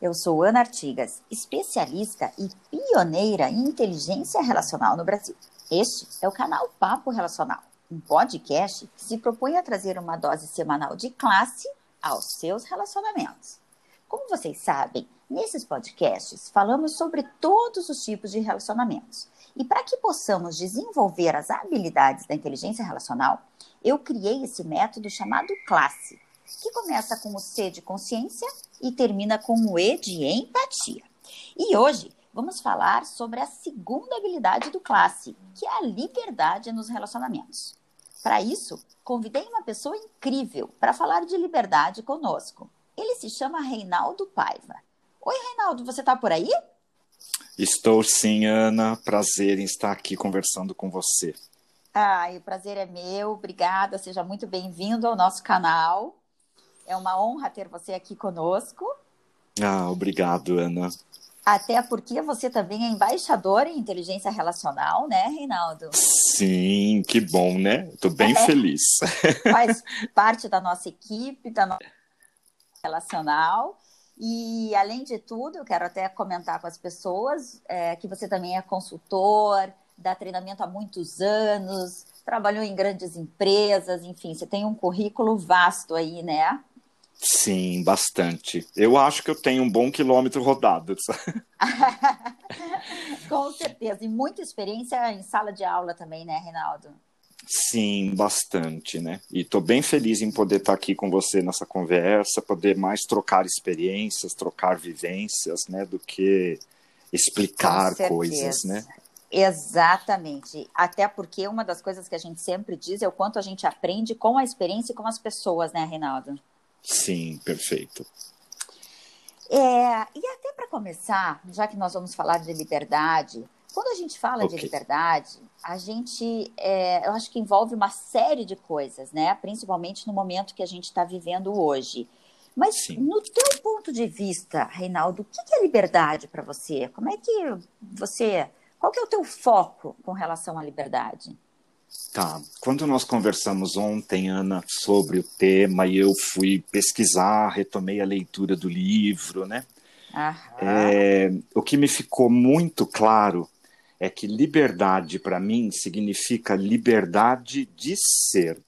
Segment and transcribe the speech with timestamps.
[0.00, 5.36] Eu sou Ana Artigas, especialista e pioneira em inteligência relacional no Brasil.
[5.70, 7.62] Este é o canal Papo Relacional,
[7.92, 11.68] um podcast que se propõe a trazer uma dose semanal de classe
[12.00, 13.58] aos seus relacionamentos.
[14.08, 19.28] Como vocês sabem, nesses podcasts falamos sobre todos os tipos de relacionamentos.
[19.54, 23.42] E para que possamos desenvolver as habilidades da inteligência relacional,
[23.84, 26.18] eu criei esse método chamado classe
[26.56, 28.48] que começa com o C de consciência
[28.80, 31.02] e termina com o E de empatia.
[31.56, 36.88] E hoje vamos falar sobre a segunda habilidade do classe, que é a liberdade nos
[36.88, 37.76] relacionamentos.
[38.22, 42.70] Para isso, convidei uma pessoa incrível para falar de liberdade conosco.
[42.96, 44.76] Ele se chama Reinaldo Paiva.
[45.22, 46.50] Oi, Reinaldo, você está por aí?
[47.58, 48.96] Estou sim, Ana.
[48.96, 51.34] Prazer em estar aqui conversando com você.
[51.92, 53.32] Ah, o prazer é meu.
[53.32, 53.98] Obrigada.
[53.98, 56.19] Seja muito bem-vindo ao nosso canal.
[56.86, 58.86] É uma honra ter você aqui conosco.
[59.62, 60.88] Ah, obrigado, Ana.
[61.44, 65.90] Até porque você também é embaixador em inteligência relacional, né, Reinaldo?
[65.94, 67.88] Sim, que bom, né?
[67.92, 68.82] Estou bem é, feliz.
[69.42, 69.82] Faz
[70.14, 71.80] parte da nossa equipe, da nossa
[72.82, 73.78] relacional.
[74.18, 78.56] E, além de tudo, eu quero até comentar com as pessoas é, que você também
[78.56, 84.74] é consultor, dá treinamento há muitos anos, trabalhou em grandes empresas, enfim, você tem um
[84.74, 86.62] currículo vasto aí, né?
[87.22, 88.66] Sim, bastante.
[88.74, 90.96] Eu acho que eu tenho um bom quilômetro rodado.
[93.28, 93.98] Com certeza.
[94.02, 96.88] E muita experiência em sala de aula também, né, Reinaldo?
[97.46, 99.20] Sim, bastante, né?
[99.30, 103.44] E estou bem feliz em poder estar aqui com você nessa conversa, poder mais trocar
[103.44, 106.58] experiências, trocar vivências, né, do que
[107.12, 108.84] explicar coisas, né?
[109.30, 110.68] Exatamente.
[110.74, 113.66] Até porque uma das coisas que a gente sempre diz é o quanto a gente
[113.66, 116.38] aprende com a experiência e com as pessoas, né, Reinaldo?
[116.82, 118.06] Sim, perfeito.
[119.48, 124.18] É, e até para começar, já que nós vamos falar de liberdade, quando a gente
[124.18, 124.56] fala okay.
[124.56, 129.34] de liberdade, a gente, é, eu acho que envolve uma série de coisas, né?
[129.34, 132.08] Principalmente no momento que a gente está vivendo hoje.
[132.54, 132.98] Mas Sim.
[132.98, 136.88] no teu ponto de vista, Reinaldo, o que é liberdade para você?
[136.88, 138.48] Como é que você,
[138.78, 141.36] qual que é o teu foco com relação à liberdade?
[142.12, 142.40] Tá.
[142.60, 148.56] Quando nós conversamos ontem, Ana, sobre o tema, e eu fui pesquisar, retomei a leitura
[148.56, 149.64] do livro, né?
[150.60, 153.48] É, o que me ficou muito claro
[153.98, 158.58] é que liberdade, para mim, significa liberdade de ser.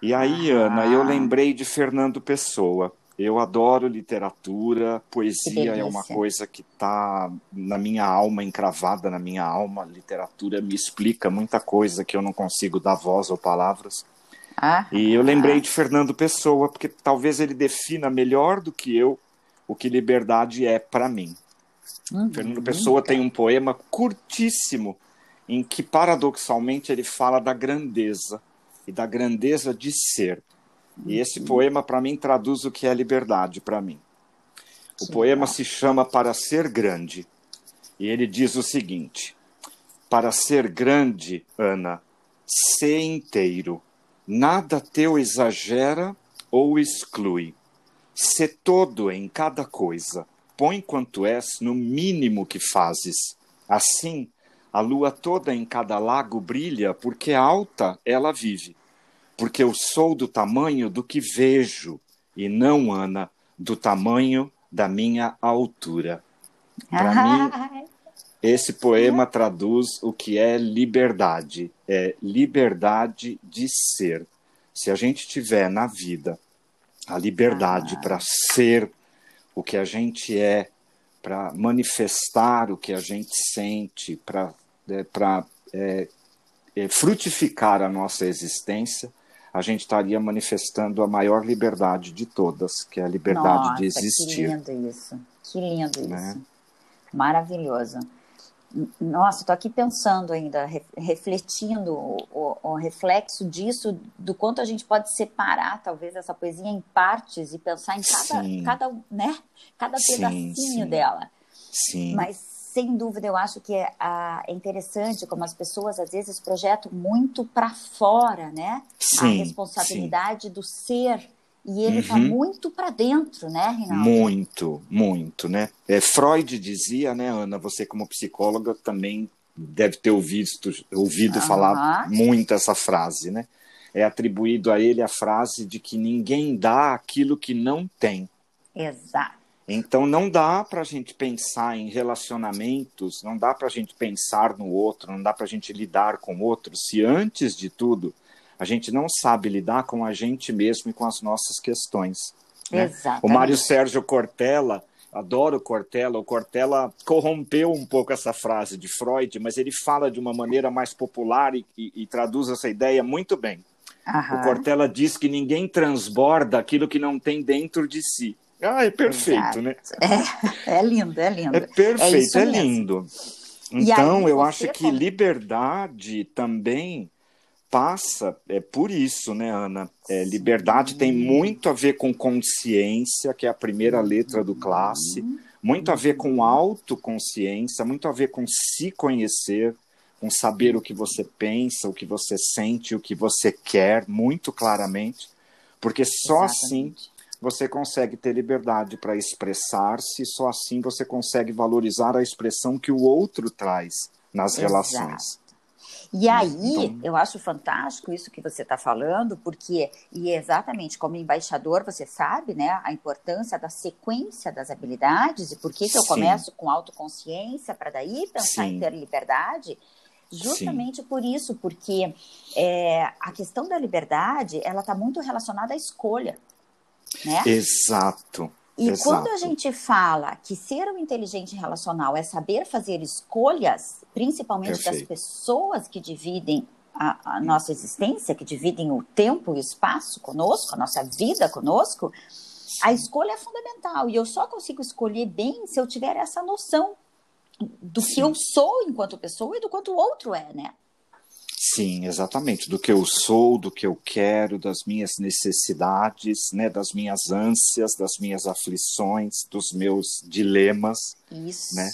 [0.00, 2.92] E aí, Ana, eu lembrei de Fernando Pessoa.
[3.22, 9.44] Eu adoro literatura, poesia é uma coisa que está na minha alma, encravada na minha
[9.44, 9.84] alma.
[9.84, 14.04] Literatura me explica muita coisa que eu não consigo dar voz ou palavras.
[14.56, 15.60] Ah, e eu lembrei ah.
[15.60, 19.18] de Fernando Pessoa, porque talvez ele defina melhor do que eu
[19.66, 21.34] o que liberdade é para mim.
[22.12, 24.96] Uhum, Fernando Pessoa tem um poema curtíssimo
[25.48, 28.42] em que, paradoxalmente, ele fala da grandeza
[28.86, 30.42] e da grandeza de ser.
[31.06, 33.98] E esse poema, para mim, traduz o que é liberdade para mim.
[35.00, 35.52] O Sim, poema tá.
[35.52, 37.26] se chama Para Ser Grande.
[37.98, 39.36] E ele diz o seguinte:
[40.08, 42.02] Para ser grande, Ana,
[42.46, 43.80] ser inteiro.
[44.26, 46.14] Nada teu exagera
[46.50, 47.54] ou exclui.
[48.14, 50.26] Sê todo em cada coisa.
[50.56, 53.36] Põe quanto és no mínimo que fazes.
[53.68, 54.28] Assim,
[54.72, 58.76] a lua toda em cada lago brilha, porque alta ela vive
[59.42, 62.00] porque eu sou do tamanho do que vejo,
[62.36, 66.22] e não, Ana, do tamanho da minha altura.
[66.88, 67.86] Para mim,
[68.40, 71.72] esse poema traduz o que é liberdade.
[71.88, 74.24] É liberdade de ser.
[74.72, 76.38] Se a gente tiver na vida
[77.08, 78.92] a liberdade para ser
[79.56, 80.68] o que a gente é,
[81.20, 84.54] para manifestar o que a gente sente, para
[84.88, 85.04] é,
[85.72, 86.08] é,
[86.76, 89.12] é, frutificar a nossa existência,
[89.52, 93.84] a gente estaria manifestando a maior liberdade de todas, que é a liberdade Nossa, de
[93.84, 94.48] existir.
[94.64, 96.30] Que lindo isso, que lindo né?
[96.30, 96.46] isso.
[97.12, 97.98] Maravilhoso.
[98.98, 100.66] Nossa, estou aqui pensando ainda,
[100.96, 106.80] refletindo o, o, reflexo disso, do quanto a gente pode separar, talvez, essa poesia em
[106.94, 109.38] partes e pensar em cada, cada, né,
[109.76, 110.86] cada pedacinho sim, sim.
[110.86, 111.30] dela.
[111.70, 112.14] Sim.
[112.14, 113.92] Mas sem dúvida, eu acho que é,
[114.48, 118.82] é interessante como as pessoas às vezes projetam muito para fora, né?
[118.98, 120.52] Sim, a responsabilidade sim.
[120.52, 121.28] do ser.
[121.66, 122.28] E ele está uhum.
[122.28, 123.94] muito para dentro, né, Rinaldo?
[123.94, 125.68] Muito, muito, né?
[125.86, 130.48] É, Freud dizia, né, Ana, você como psicóloga também deve ter ouvido,
[130.94, 131.46] ouvido uhum.
[131.46, 133.46] falar muito essa frase, né?
[133.92, 138.26] É atribuído a ele a frase de que ninguém dá aquilo que não tem.
[138.74, 139.41] Exato.
[139.66, 144.58] Então não dá para a gente pensar em relacionamentos, não dá para a gente pensar
[144.58, 148.12] no outro, não dá para a gente lidar com o outro se antes de tudo
[148.58, 152.16] a gente não sabe lidar com a gente mesmo e com as nossas questões.
[152.70, 152.92] Né?
[153.20, 159.36] O Mário Sérgio Cortella, adoro Cortella, o Cortella corrompeu um pouco essa frase de Freud,
[159.40, 163.36] mas ele fala de uma maneira mais popular e, e, e traduz essa ideia muito
[163.36, 163.64] bem.
[164.06, 164.40] Aham.
[164.40, 168.36] O Cortella diz que ninguém transborda aquilo que não tem dentro de si.
[168.62, 169.62] Ah, é perfeito, Exato.
[169.62, 169.76] né?
[170.66, 171.56] É, é, lindo, é lindo.
[171.56, 173.06] É perfeito, é, é lindo.
[173.72, 177.10] Então, aí, eu acho que liberdade também
[177.72, 179.90] passa é por isso, né, Ana?
[180.08, 185.24] É, liberdade tem muito a ver com consciência, que é a primeira letra do classe,
[185.62, 189.74] muito a ver com autoconsciência, muito a ver com se conhecer,
[190.20, 194.52] com saber o que você pensa, o que você sente, o que você quer, muito
[194.52, 195.28] claramente,
[195.80, 196.44] porque só Exatamente.
[196.44, 196.94] assim
[197.42, 203.02] você consegue ter liberdade para expressar-se, só assim você consegue valorizar a expressão que o
[203.02, 203.92] outro traz
[204.32, 204.68] nas Exato.
[204.68, 205.42] relações.
[206.12, 207.00] E aí, então...
[207.02, 212.54] eu acho fantástico isso que você está falando, porque, e exatamente como embaixador, você sabe,
[212.54, 217.74] né, a importância da sequência das habilidades e por que, que eu começo com autoconsciência
[217.74, 218.76] para daí pensar Sim.
[218.76, 219.76] em ter liberdade.
[220.30, 221.08] Justamente Sim.
[221.08, 222.14] por isso, porque
[222.54, 226.38] é, a questão da liberdade, ela está muito relacionada à escolha,
[227.24, 227.42] né?
[227.46, 228.50] Exato.
[228.76, 229.08] E Exato.
[229.08, 234.98] quando a gente fala que ser um inteligente relacional é saber fazer escolhas, principalmente Perfeito.
[235.00, 240.20] das pessoas que dividem a, a, nossa existência, que dividem o tempo e o espaço
[240.20, 242.12] conosco, a nossa vida conosco,
[242.82, 244.08] a escolha é fundamental.
[244.08, 246.94] E eu só consigo escolher bem se eu tiver essa noção
[247.60, 248.14] do Sim.
[248.14, 250.74] que eu sou enquanto pessoa e do quanto o outro é, né?
[251.64, 252.68] Sim, exatamente.
[252.68, 257.92] Do que eu sou, do que eu quero, das minhas necessidades, né, das minhas ânsias,
[257.96, 260.98] das minhas aflições, dos meus dilemas.
[261.30, 261.88] Isso, né?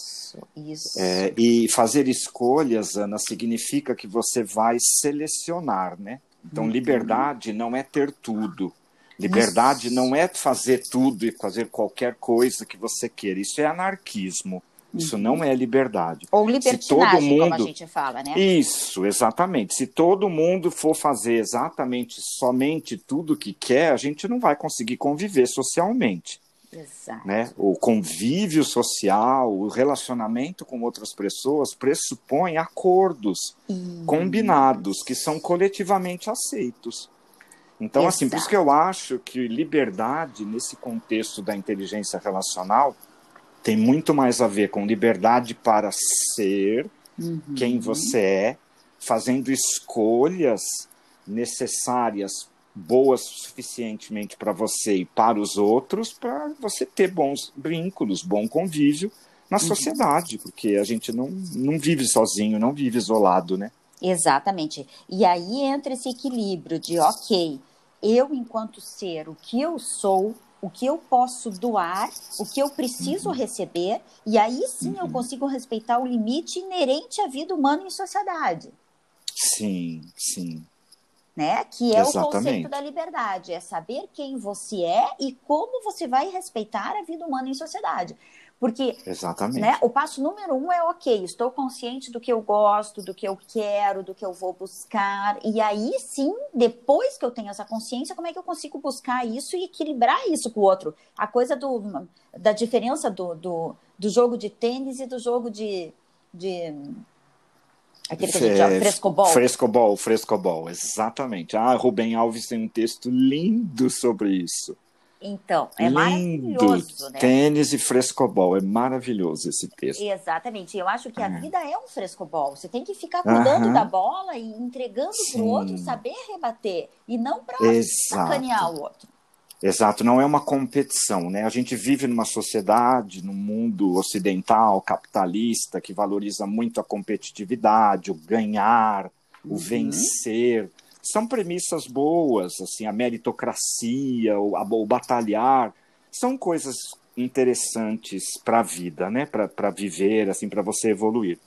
[0.57, 0.99] isso.
[0.99, 6.23] É, e fazer escolhas, Ana, significa que você vai selecionar, né?
[6.43, 6.71] Então, uhum.
[6.71, 8.73] liberdade não é ter tudo.
[9.21, 9.95] Liberdade isso.
[9.95, 13.39] não é fazer tudo e fazer qualquer coisa que você queira.
[13.39, 14.63] Isso é anarquismo.
[14.95, 16.27] Isso não é liberdade.
[16.33, 17.51] Ou libertinagem, mundo...
[17.51, 18.39] como a gente fala, né?
[18.39, 19.75] Isso, exatamente.
[19.75, 24.97] Se todo mundo for fazer exatamente somente tudo que quer, a gente não vai conseguir
[24.97, 26.41] conviver socialmente.
[26.73, 27.27] Exato.
[27.27, 27.51] Né?
[27.57, 34.05] O convívio social, o relacionamento com outras pessoas pressupõe acordos Isso.
[34.07, 37.09] combinados que são coletivamente aceitos.
[37.81, 38.17] Então, Exato.
[38.17, 42.95] assim, por isso que eu acho que liberdade, nesse contexto da inteligência relacional,
[43.69, 46.89] tem muito mais a ver com liberdade para ser
[47.19, 47.39] uhum.
[47.55, 48.57] quem você é,
[48.99, 50.63] fazendo escolhas
[51.27, 58.49] necessárias, boas suficientemente para você e para os outros, para você ter bons vínculos, bom
[58.49, 59.13] convívio
[59.51, 59.65] na uhum.
[59.65, 63.71] sociedade, porque a gente não, não vive sozinho, não vive isolado, né?
[64.01, 64.89] Exatamente.
[65.11, 67.61] E aí entra esse equilíbrio de, ok,
[68.03, 72.71] eu enquanto ser, o que eu sou, o que eu posso doar, o que eu
[72.71, 73.35] preciso uhum.
[73.35, 75.07] receber, e aí sim uhum.
[75.07, 78.73] eu consigo respeitar o limite inerente à vida humana em sociedade.
[79.35, 80.65] Sim, sim.
[81.37, 81.65] Né?
[81.65, 82.19] Que é Exatamente.
[82.19, 87.05] o conceito da liberdade, é saber quem você é e como você vai respeitar a
[87.05, 88.17] vida humana em sociedade.
[88.61, 89.61] Porque Exatamente.
[89.61, 93.27] Né, o passo número um é ok, estou consciente do que eu gosto, do que
[93.27, 95.39] eu quero, do que eu vou buscar.
[95.45, 99.25] E aí sim, depois que eu tenho essa consciência, como é que eu consigo buscar
[99.25, 100.93] isso e equilibrar isso com o outro?
[101.17, 105.93] A coisa do, da diferença do, do, do jogo de tênis e do jogo de.
[106.35, 106.75] de
[108.11, 109.27] Aquele que a gente chama frescobol.
[109.27, 111.57] Frescobol, frescobol, exatamente.
[111.57, 114.77] Ah, Rubem Alves tem um texto lindo sobre isso.
[115.21, 115.95] Então, é Lindo.
[115.95, 117.19] maravilhoso, né?
[117.19, 120.01] Tênis e frescobol, é maravilhoso esse texto.
[120.01, 121.41] Exatamente, eu acho que a é.
[121.41, 122.55] vida é um frescobol.
[122.55, 127.19] Você tem que ficar cuidando da bola e entregando para o outro saber rebater e
[127.19, 127.59] não para
[128.09, 129.09] sacanear o outro.
[129.61, 131.43] Exato, não é uma competição, né?
[131.43, 138.15] A gente vive numa sociedade, num mundo ocidental, capitalista, que valoriza muito a competitividade, o
[138.15, 139.11] ganhar,
[139.45, 139.57] o uhum.
[139.57, 140.71] vencer
[141.03, 145.73] são premissas boas, assim, a meritocracia, o, a, o batalhar,
[146.11, 146.77] são coisas
[147.17, 149.27] interessantes para a vida, né?
[149.27, 151.39] Para viver, assim, para você evoluir.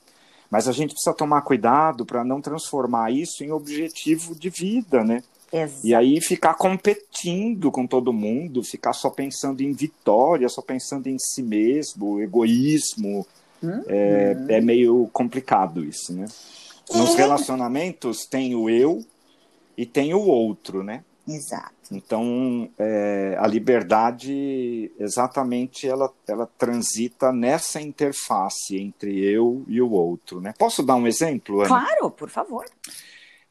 [0.50, 5.24] Mas a gente precisa tomar cuidado para não transformar isso em objetivo de vida, né?
[5.52, 5.86] Exato.
[5.86, 11.18] E aí ficar competindo com todo mundo, ficar só pensando em vitória, só pensando em
[11.20, 13.26] si mesmo, egoísmo.
[13.62, 13.84] Uhum.
[13.88, 16.26] É, é meio complicado isso, né?
[16.94, 17.18] Nos é.
[17.18, 19.06] relacionamentos tem o eu
[19.78, 21.04] e tem o outro, né?
[21.28, 21.74] Exato.
[21.92, 30.42] Então, é, a liberdade, exatamente, ela, ela transita nessa interface entre eu e o outro.
[30.42, 30.54] Né?
[30.58, 31.60] Posso dar um exemplo?
[31.60, 31.68] Ana?
[31.68, 32.66] Claro, por favor.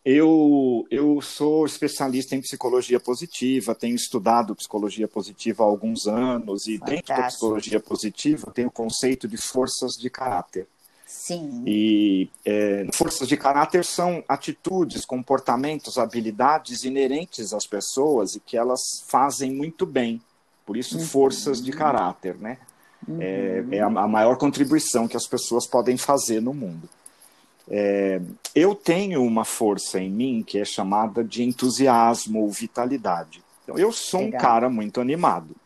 [0.03, 6.79] Eu, eu sou especialista em psicologia positiva, tenho estudado psicologia positiva há alguns anos, e
[6.79, 6.97] Fantástico.
[6.97, 10.67] dentro da psicologia positiva tem o conceito de forças de caráter.
[11.11, 11.65] Sim.
[11.67, 18.81] E é, forças de caráter são atitudes, comportamentos, habilidades inerentes às pessoas e que elas
[19.09, 20.23] fazem muito bem.
[20.65, 21.05] Por isso, uhum.
[21.05, 22.59] forças de caráter, né?
[23.09, 23.19] Uhum.
[23.21, 26.89] É, é a, a, maior contribuição que as pessoas podem fazer no mundo.
[27.69, 28.21] É,
[28.55, 33.43] eu tenho uma força em mim que é chamada de entusiasmo ou vitalidade.
[33.65, 34.39] Então, eu sou Legal.
[34.39, 35.57] um cara muito animado.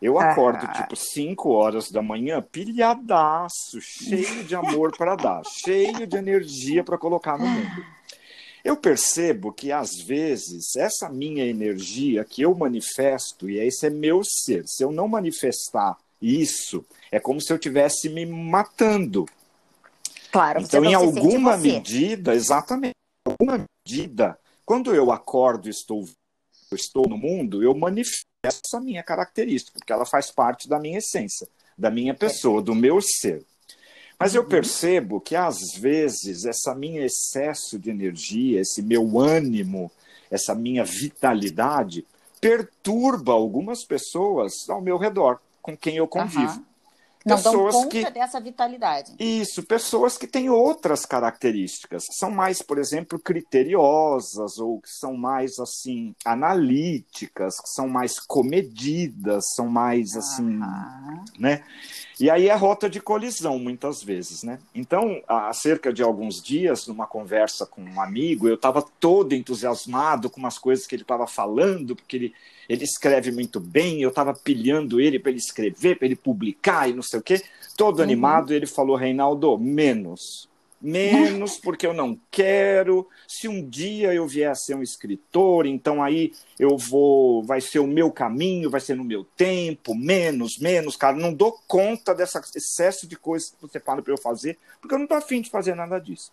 [0.00, 0.72] Eu acordo ah.
[0.72, 6.96] tipo 5 horas da manhã, pilhadaço, cheio de amor para dar, cheio de energia para
[6.96, 7.84] colocar no mundo.
[8.64, 14.22] Eu percebo que às vezes essa minha energia que eu manifesto, e esse é meu
[14.24, 19.26] ser, se eu não manifestar isso, é como se eu estivesse me matando.
[20.30, 22.94] Claro, então, em alguma medida, exatamente,
[23.26, 26.04] em alguma medida, quando eu acordo e estou,
[26.72, 31.46] estou no mundo, eu manifesto essa minha característica, porque ela faz parte da minha essência,
[31.76, 33.44] da minha pessoa, do meu ser.
[34.18, 34.48] Mas eu uhum.
[34.48, 39.90] percebo que às vezes essa minha excesso de energia, esse meu ânimo,
[40.30, 42.06] essa minha vitalidade
[42.40, 46.52] perturba algumas pessoas ao meu redor, com quem eu convivo.
[46.52, 46.64] Uhum.
[47.24, 48.10] Não pessoas dão conta que...
[48.10, 49.12] dessa vitalidade.
[49.18, 55.16] Isso, pessoas que têm outras características, que são mais, por exemplo, criteriosas ou que são
[55.16, 60.60] mais assim analíticas, que são mais comedidas, são mais assim,
[61.38, 61.62] né?
[62.18, 64.58] E aí é rota de colisão muitas vezes, né?
[64.74, 70.30] Então, há cerca de alguns dias, numa conversa com um amigo, eu estava todo entusiasmado
[70.30, 72.34] com umas coisas que ele estava falando, porque ele
[72.70, 76.92] ele escreve muito bem, eu estava pilhando ele para ele escrever, para ele publicar e
[76.92, 77.42] não sei o quê.
[77.76, 78.04] Todo uhum.
[78.04, 80.48] animado, ele falou, Reinaldo, menos.
[80.80, 83.08] Menos porque eu não quero.
[83.26, 87.42] Se um dia eu vier a ser um escritor, então aí eu vou.
[87.42, 91.16] Vai ser o meu caminho, vai ser no meu tempo, menos, menos, cara.
[91.16, 94.98] Não dou conta desse excesso de coisas que você fala para eu fazer, porque eu
[94.98, 96.30] não estou afim de fazer nada disso.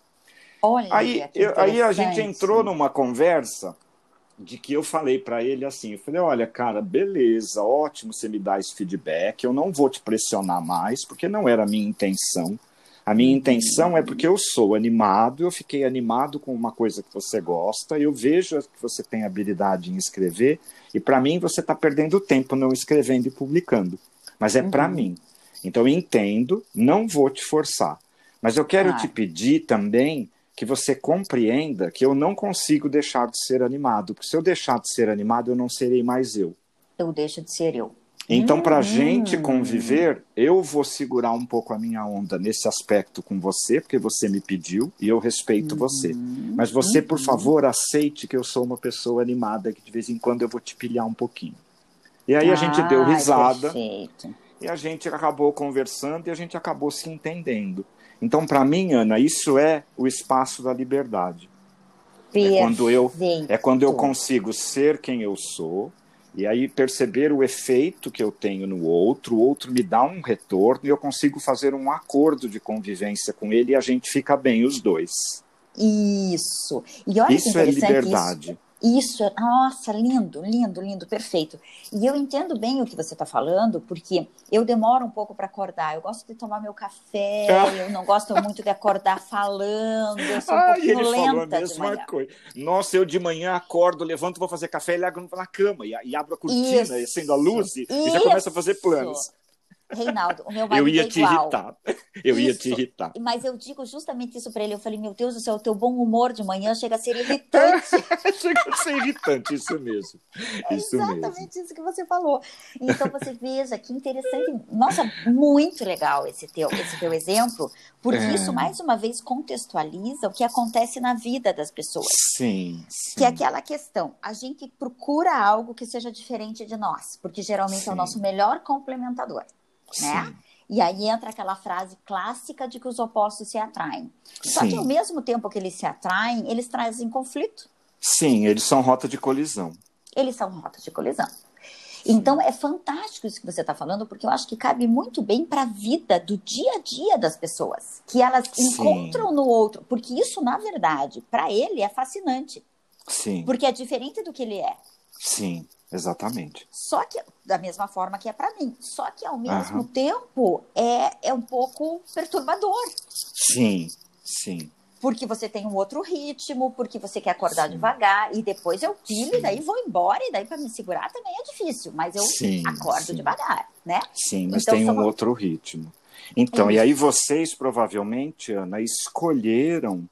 [0.62, 3.76] Olha, aí, eu, aí a gente entrou numa conversa
[4.38, 8.38] de que eu falei para ele assim, eu falei, olha, cara, beleza, ótimo você me
[8.38, 12.58] dar esse feedback, eu não vou te pressionar mais, porque não era a minha intenção.
[13.04, 13.38] A minha uhum.
[13.38, 17.98] intenção é porque eu sou animado, eu fiquei animado com uma coisa que você gosta,
[17.98, 20.60] eu vejo que você tem habilidade em escrever,
[20.94, 23.98] e para mim você está perdendo tempo não escrevendo e publicando.
[24.38, 24.70] Mas é uhum.
[24.70, 25.16] para mim.
[25.64, 27.98] Então eu entendo, não vou te forçar.
[28.42, 28.98] Mas eu quero ah.
[28.98, 34.28] te pedir também que você compreenda que eu não consigo deixar de ser animado, porque
[34.28, 36.56] se eu deixar de ser animado, eu não serei mais eu.
[36.98, 37.92] Eu deixo de ser eu.
[38.28, 38.84] Então, para a hum.
[38.84, 44.00] gente conviver, eu vou segurar um pouco a minha onda nesse aspecto com você, porque
[44.00, 45.78] você me pediu e eu respeito hum.
[45.78, 46.12] você.
[46.56, 50.18] Mas você, por favor, aceite que eu sou uma pessoa animada, que de vez em
[50.18, 51.56] quando eu vou te pilhar um pouquinho.
[52.28, 53.72] E aí a gente deu risada.
[53.72, 54.34] Perfeito.
[54.60, 57.86] E a gente acabou conversando e a gente acabou se entendendo.
[58.22, 61.50] Então, para mim, Ana, isso é o espaço da liberdade.
[62.34, 63.12] É quando eu
[63.48, 65.92] é quando eu consigo ser quem eu sou
[66.36, 70.22] e aí perceber o efeito que eu tenho no outro, o outro me dá um
[70.22, 74.38] retorno e eu consigo fazer um acordo de convivência com ele e a gente fica
[74.38, 75.10] bem os dois.
[75.76, 76.84] Isso.
[77.08, 78.52] E olha isso que é liberdade.
[78.52, 81.60] Isso, isso, nossa, lindo, lindo, lindo, perfeito.
[81.92, 85.48] E eu entendo bem o que você está falando, porque eu demoro um pouco para
[85.48, 85.96] acordar.
[85.96, 87.74] Eu gosto de tomar meu café, ah.
[87.74, 91.44] eu não gosto muito de acordar falando, eu sou um ah, pouquinho ele lenta falou
[91.44, 92.32] a mesma coisa.
[92.56, 96.16] Nossa, eu de manhã acordo, levanto, vou fazer café e levo na cama, e, e
[96.16, 99.32] abro a cortina, isso, acendo a luz, e, e já começo a fazer planos.
[99.90, 101.78] Reinaldo, o meu marido Eu ia é te irritar.
[102.24, 103.14] Eu isso, ia te irritar.
[103.20, 104.74] Mas eu digo justamente isso para ele.
[104.74, 107.16] Eu falei, meu Deus do céu, o teu bom humor de manhã chega a ser
[107.16, 107.88] irritante.
[108.38, 110.20] chega a ser irritante, isso mesmo.
[110.70, 111.64] É isso exatamente mesmo.
[111.64, 112.42] isso que você falou.
[112.82, 114.60] Então você veja que interessante.
[114.70, 118.34] Nossa, muito legal esse teu, esse teu exemplo, porque é.
[118.34, 122.08] isso mais uma vez contextualiza o que acontece na vida das pessoas.
[122.36, 123.16] Sim, sim.
[123.16, 127.84] Que é aquela questão, a gente procura algo que seja diferente de nós, porque geralmente
[127.84, 127.90] sim.
[127.90, 129.46] é o nosso melhor complementador
[130.02, 130.36] né?
[130.70, 134.12] E aí entra aquela frase clássica de que os opostos se atraem.
[134.44, 134.70] Só Sim.
[134.70, 137.70] que ao mesmo tempo que eles se atraem, eles trazem conflito.
[138.02, 139.72] Sim, eles são rota de colisão.
[140.16, 141.28] Eles são rota de colisão.
[142.06, 145.46] Então é fantástico isso que você está falando, porque eu acho que cabe muito bem
[145.46, 148.64] para a vida do dia a dia das pessoas, que elas Sim.
[148.64, 152.64] encontram no outro, porque isso na verdade para ele é fascinante.
[153.08, 153.44] Sim.
[153.46, 154.78] Porque é diferente do que ele é.
[155.20, 156.68] Sim, exatamente.
[156.72, 161.30] Só que, da mesma forma que é para mim, só que ao mesmo tempo é,
[161.30, 162.76] é um pouco perturbador.
[163.36, 163.88] Sim,
[164.24, 167.76] sim porque você tem um outro ritmo, porque você quer acordar sim.
[167.76, 169.38] devagar, e depois eu pilo sim.
[169.38, 172.64] e daí vou embora, e daí para me segurar também é difícil, mas eu sim,
[172.66, 174.00] acordo devagar, né?
[174.14, 175.92] Sim, mas então, tem um outro ritmo.
[176.36, 180.04] Então, é e aí vocês provavelmente, Ana, escolheram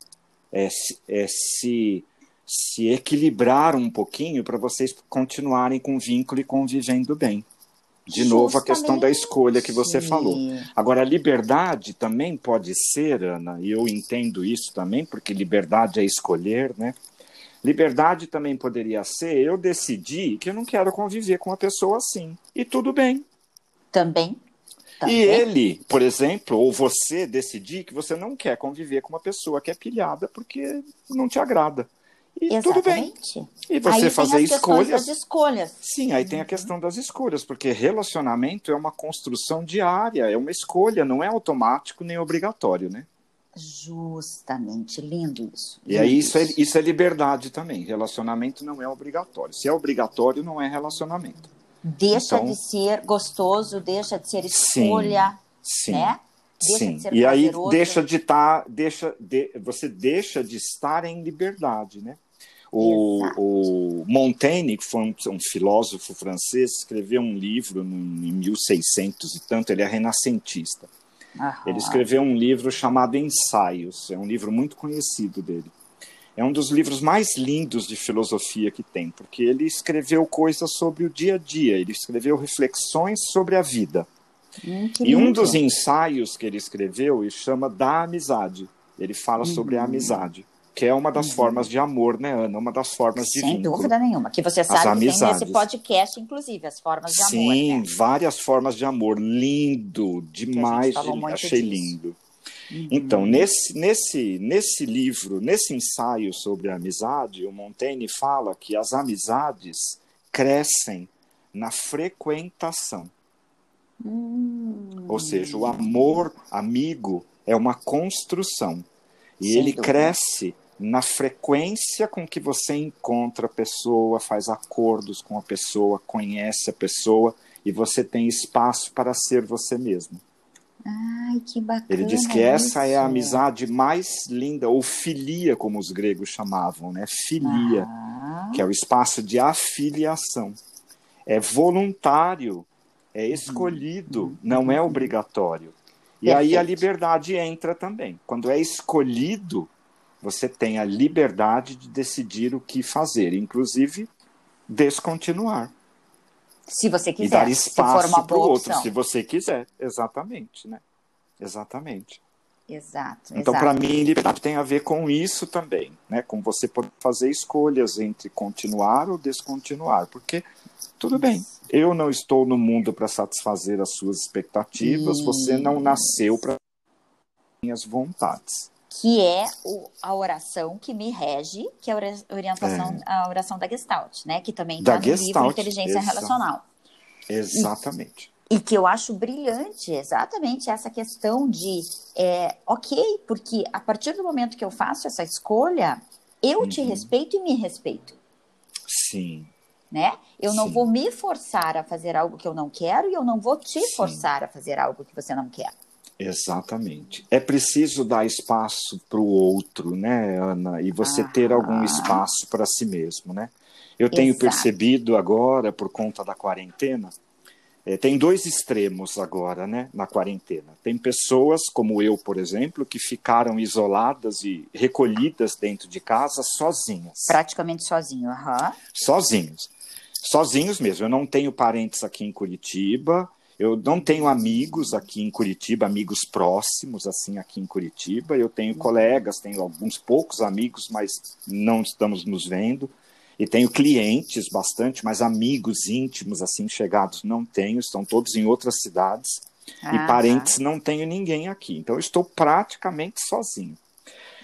[0.52, 0.70] é,
[1.10, 2.06] é, se,
[2.46, 7.44] se equilibrar um pouquinho para vocês continuarem com vínculo e convivendo bem.
[8.08, 8.30] De Justamente.
[8.30, 10.38] novo, a questão da escolha que você falou.
[10.76, 16.04] Agora, a liberdade também pode ser, Ana, e eu entendo isso também, porque liberdade é
[16.04, 16.94] escolher, né?
[17.64, 22.38] Liberdade também poderia ser eu decidir que eu não quero conviver com uma pessoa assim.
[22.54, 23.26] E tudo bem.
[23.92, 24.38] Também.
[25.00, 25.16] também.
[25.16, 29.60] E ele, por exemplo, ou você decidir que você não quer conviver com uma pessoa
[29.60, 31.88] que é pilhada porque não te agrada.
[32.40, 32.64] E Exatamente.
[32.64, 33.14] tudo bem.
[33.70, 35.08] E você aí fazer escolhas.
[35.08, 35.76] Escolhas.
[35.82, 36.30] Sim, aí uhum.
[36.30, 41.24] tem a questão das escolhas, porque relacionamento é uma construção diária, é uma escolha, não
[41.24, 43.06] é automático nem obrigatório, né?
[43.56, 45.80] Justamente, lindo isso.
[45.88, 47.86] E aí isso é, isso é liberdade também.
[47.86, 49.54] Relacionamento não é obrigatório.
[49.54, 51.50] Se é obrigatório, não é relacionamento.
[51.82, 56.20] Deixa então, de ser gostoso, deixa de ser escolha, sim, né?
[56.62, 57.00] Deixa Sim.
[57.12, 62.18] E aí deixa de estar, tá, deixa de, você deixa de estar em liberdade, né?
[62.78, 69.48] O, o, Montaigne, que foi um, um, filósofo francês, escreveu um livro em 1600 e
[69.48, 70.86] tanto, ele é renascentista.
[71.40, 71.56] Aham.
[71.66, 75.72] Ele escreveu um livro chamado Ensaios, é um livro muito conhecido dele.
[76.36, 81.06] É um dos livros mais lindos de filosofia que tem, porque ele escreveu coisas sobre
[81.06, 84.06] o dia a dia, ele escreveu reflexões sobre a vida.
[84.68, 88.68] Hum, e um dos ensaios que ele escreveu ele chama Da Amizade.
[89.00, 89.54] Ele fala uhum.
[89.54, 91.34] sobre a amizade que é uma das uhum.
[91.34, 92.60] formas de amor, né, Ana?
[92.60, 94.30] Uma das formas de Sem dúvida nenhuma.
[94.30, 97.56] Que você sabe que tem nesse podcast, inclusive, as formas de Sim, amor.
[97.56, 97.84] Sim, né?
[97.98, 99.18] várias formas de amor.
[99.18, 100.94] Lindo, demais.
[101.32, 101.72] Achei disso.
[101.72, 102.16] lindo.
[102.70, 102.88] Uhum.
[102.92, 108.92] Então, nesse, nesse, nesse livro, nesse ensaio sobre a amizade, o Montaigne fala que as
[108.92, 109.78] amizades
[110.30, 111.08] crescem
[111.54, 113.10] na frequentação.
[114.06, 115.06] Hum.
[115.08, 118.84] Ou seja, o amor amigo é uma construção.
[119.40, 119.82] E Sem ele dúvida.
[119.84, 126.70] cresce na frequência com que você encontra a pessoa, faz acordos com a pessoa, conhece
[126.70, 127.34] a pessoa
[127.66, 130.20] e você tem espaço para ser você mesmo.
[130.86, 131.88] Ai, que bacana.
[131.90, 136.94] Ele diz que essa é a amizade mais linda, ou filia, como os gregos chamavam,
[136.94, 137.06] né?
[137.08, 138.52] Filia, ah.
[138.54, 140.54] que é o espaço de afiliação.
[141.26, 142.64] É voluntário,
[143.16, 144.38] é escolhido, uhum.
[144.44, 145.74] não é obrigatório.
[146.22, 146.38] E Perfeito.
[146.38, 148.20] aí a liberdade entra também.
[148.28, 149.68] Quando é escolhido,
[150.26, 154.10] você tem a liberdade de decidir o que fazer, inclusive
[154.68, 155.72] descontinuar.
[156.68, 157.28] Se você quiser.
[157.28, 159.68] E dar espaço para o outro, se você quiser.
[159.80, 160.82] Exatamente, né?
[161.40, 162.20] Exatamente.
[162.68, 163.38] Exato.
[163.38, 166.24] Então, para mim, liberdade tem a ver com isso também, né?
[166.24, 170.44] Com você poder fazer escolhas entre continuar ou descontinuar, porque
[170.98, 176.40] tudo bem, eu não estou no mundo para satisfazer as suas expectativas, você não nasceu
[176.40, 176.56] para
[177.62, 178.74] minhas vontades.
[179.02, 181.98] Que é o, a oração que me rege, que é a
[182.34, 183.12] orientação, é.
[183.12, 184.42] a oração da Gestalt, né?
[184.42, 186.66] Que também está no Gestalt, livro Inteligência Exa Relacional.
[187.30, 188.32] Exatamente.
[188.50, 191.82] E, e, que eu acho brilhante, exatamente essa questão de,
[192.16, 196.02] é, ok, porque a partir do momento que eu faço essa escolha,
[196.42, 196.70] eu uhum.
[196.70, 198.14] te respeito e me respeito.
[198.88, 199.46] Sim,
[199.92, 200.18] né?
[200.40, 200.58] Eu Sim.
[200.58, 203.58] não vou me forçar a fazer algo que eu não quero e eu não vou
[203.58, 203.96] te Sim.
[203.96, 205.72] forçar a fazer algo que você não quer.
[206.18, 207.26] Exatamente.
[207.30, 210.82] É preciso dar espaço para o outro, né, Ana?
[210.82, 211.28] E você ah.
[211.28, 213.50] ter algum espaço para si mesmo, né?
[213.98, 214.46] Eu tenho Exato.
[214.46, 217.10] percebido agora, por conta da quarentena,
[217.86, 220.74] é, tem dois extremos agora, né, na quarentena.
[220.84, 227.20] Tem pessoas, como eu, por exemplo, que ficaram isoladas e recolhidas dentro de casa sozinhas.
[227.28, 228.68] Praticamente sozinho, aham.
[228.68, 228.74] Uhum.
[228.94, 229.70] Sozinhos
[230.26, 231.06] sozinhos mesmo.
[231.06, 236.20] Eu não tenho parentes aqui em Curitiba, eu não tenho amigos aqui em Curitiba, amigos
[236.30, 238.38] próximos assim aqui em Curitiba.
[238.38, 241.12] Eu tenho colegas, tenho alguns poucos amigos, mas
[241.48, 242.90] não estamos nos vendo.
[243.40, 248.82] E tenho clientes bastante, mas amigos íntimos assim chegados não tenho, estão todos em outras
[248.82, 249.30] cidades.
[249.82, 250.64] Ah, e parentes tá.
[250.64, 251.78] não tenho ninguém aqui.
[251.78, 253.78] Então eu estou praticamente sozinho.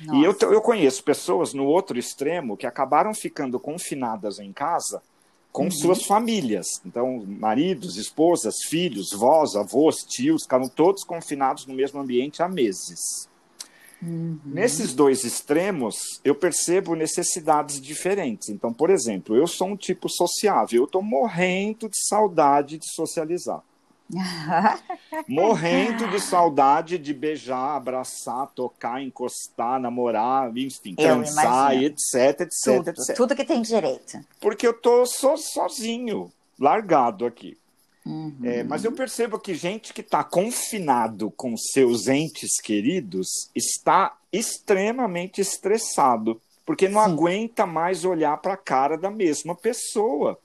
[0.02, 0.20] Nossa.
[0.20, 5.02] E eu, eu conheço pessoas no outro extremo que acabaram ficando confinadas em casa
[5.52, 5.72] com uhum.
[5.72, 6.68] suas famílias.
[6.86, 13.30] Então, maridos, esposas, filhos, vós, avós, tios, ficaram todos confinados no mesmo ambiente há meses.
[14.02, 14.40] Uhum.
[14.46, 18.50] Nesses dois extremos, eu percebo necessidades diferentes.
[18.50, 23.62] Então, por exemplo, eu sou um tipo sociável, eu estou morrendo de saudade de socializar.
[25.28, 33.16] morrendo de saudade de beijar, abraçar, tocar, encostar, namorar, enfim, transar, etc, etc, tudo, etc.
[33.16, 34.20] Tudo que tem direito.
[34.40, 37.58] Porque eu estou so, sozinho, largado aqui.
[38.06, 38.36] Uhum.
[38.44, 45.40] É, mas eu percebo que gente que está confinado com seus entes queridos está extremamente
[45.40, 47.12] estressado, porque não Sim.
[47.12, 50.40] aguenta mais olhar para a cara da mesma pessoa.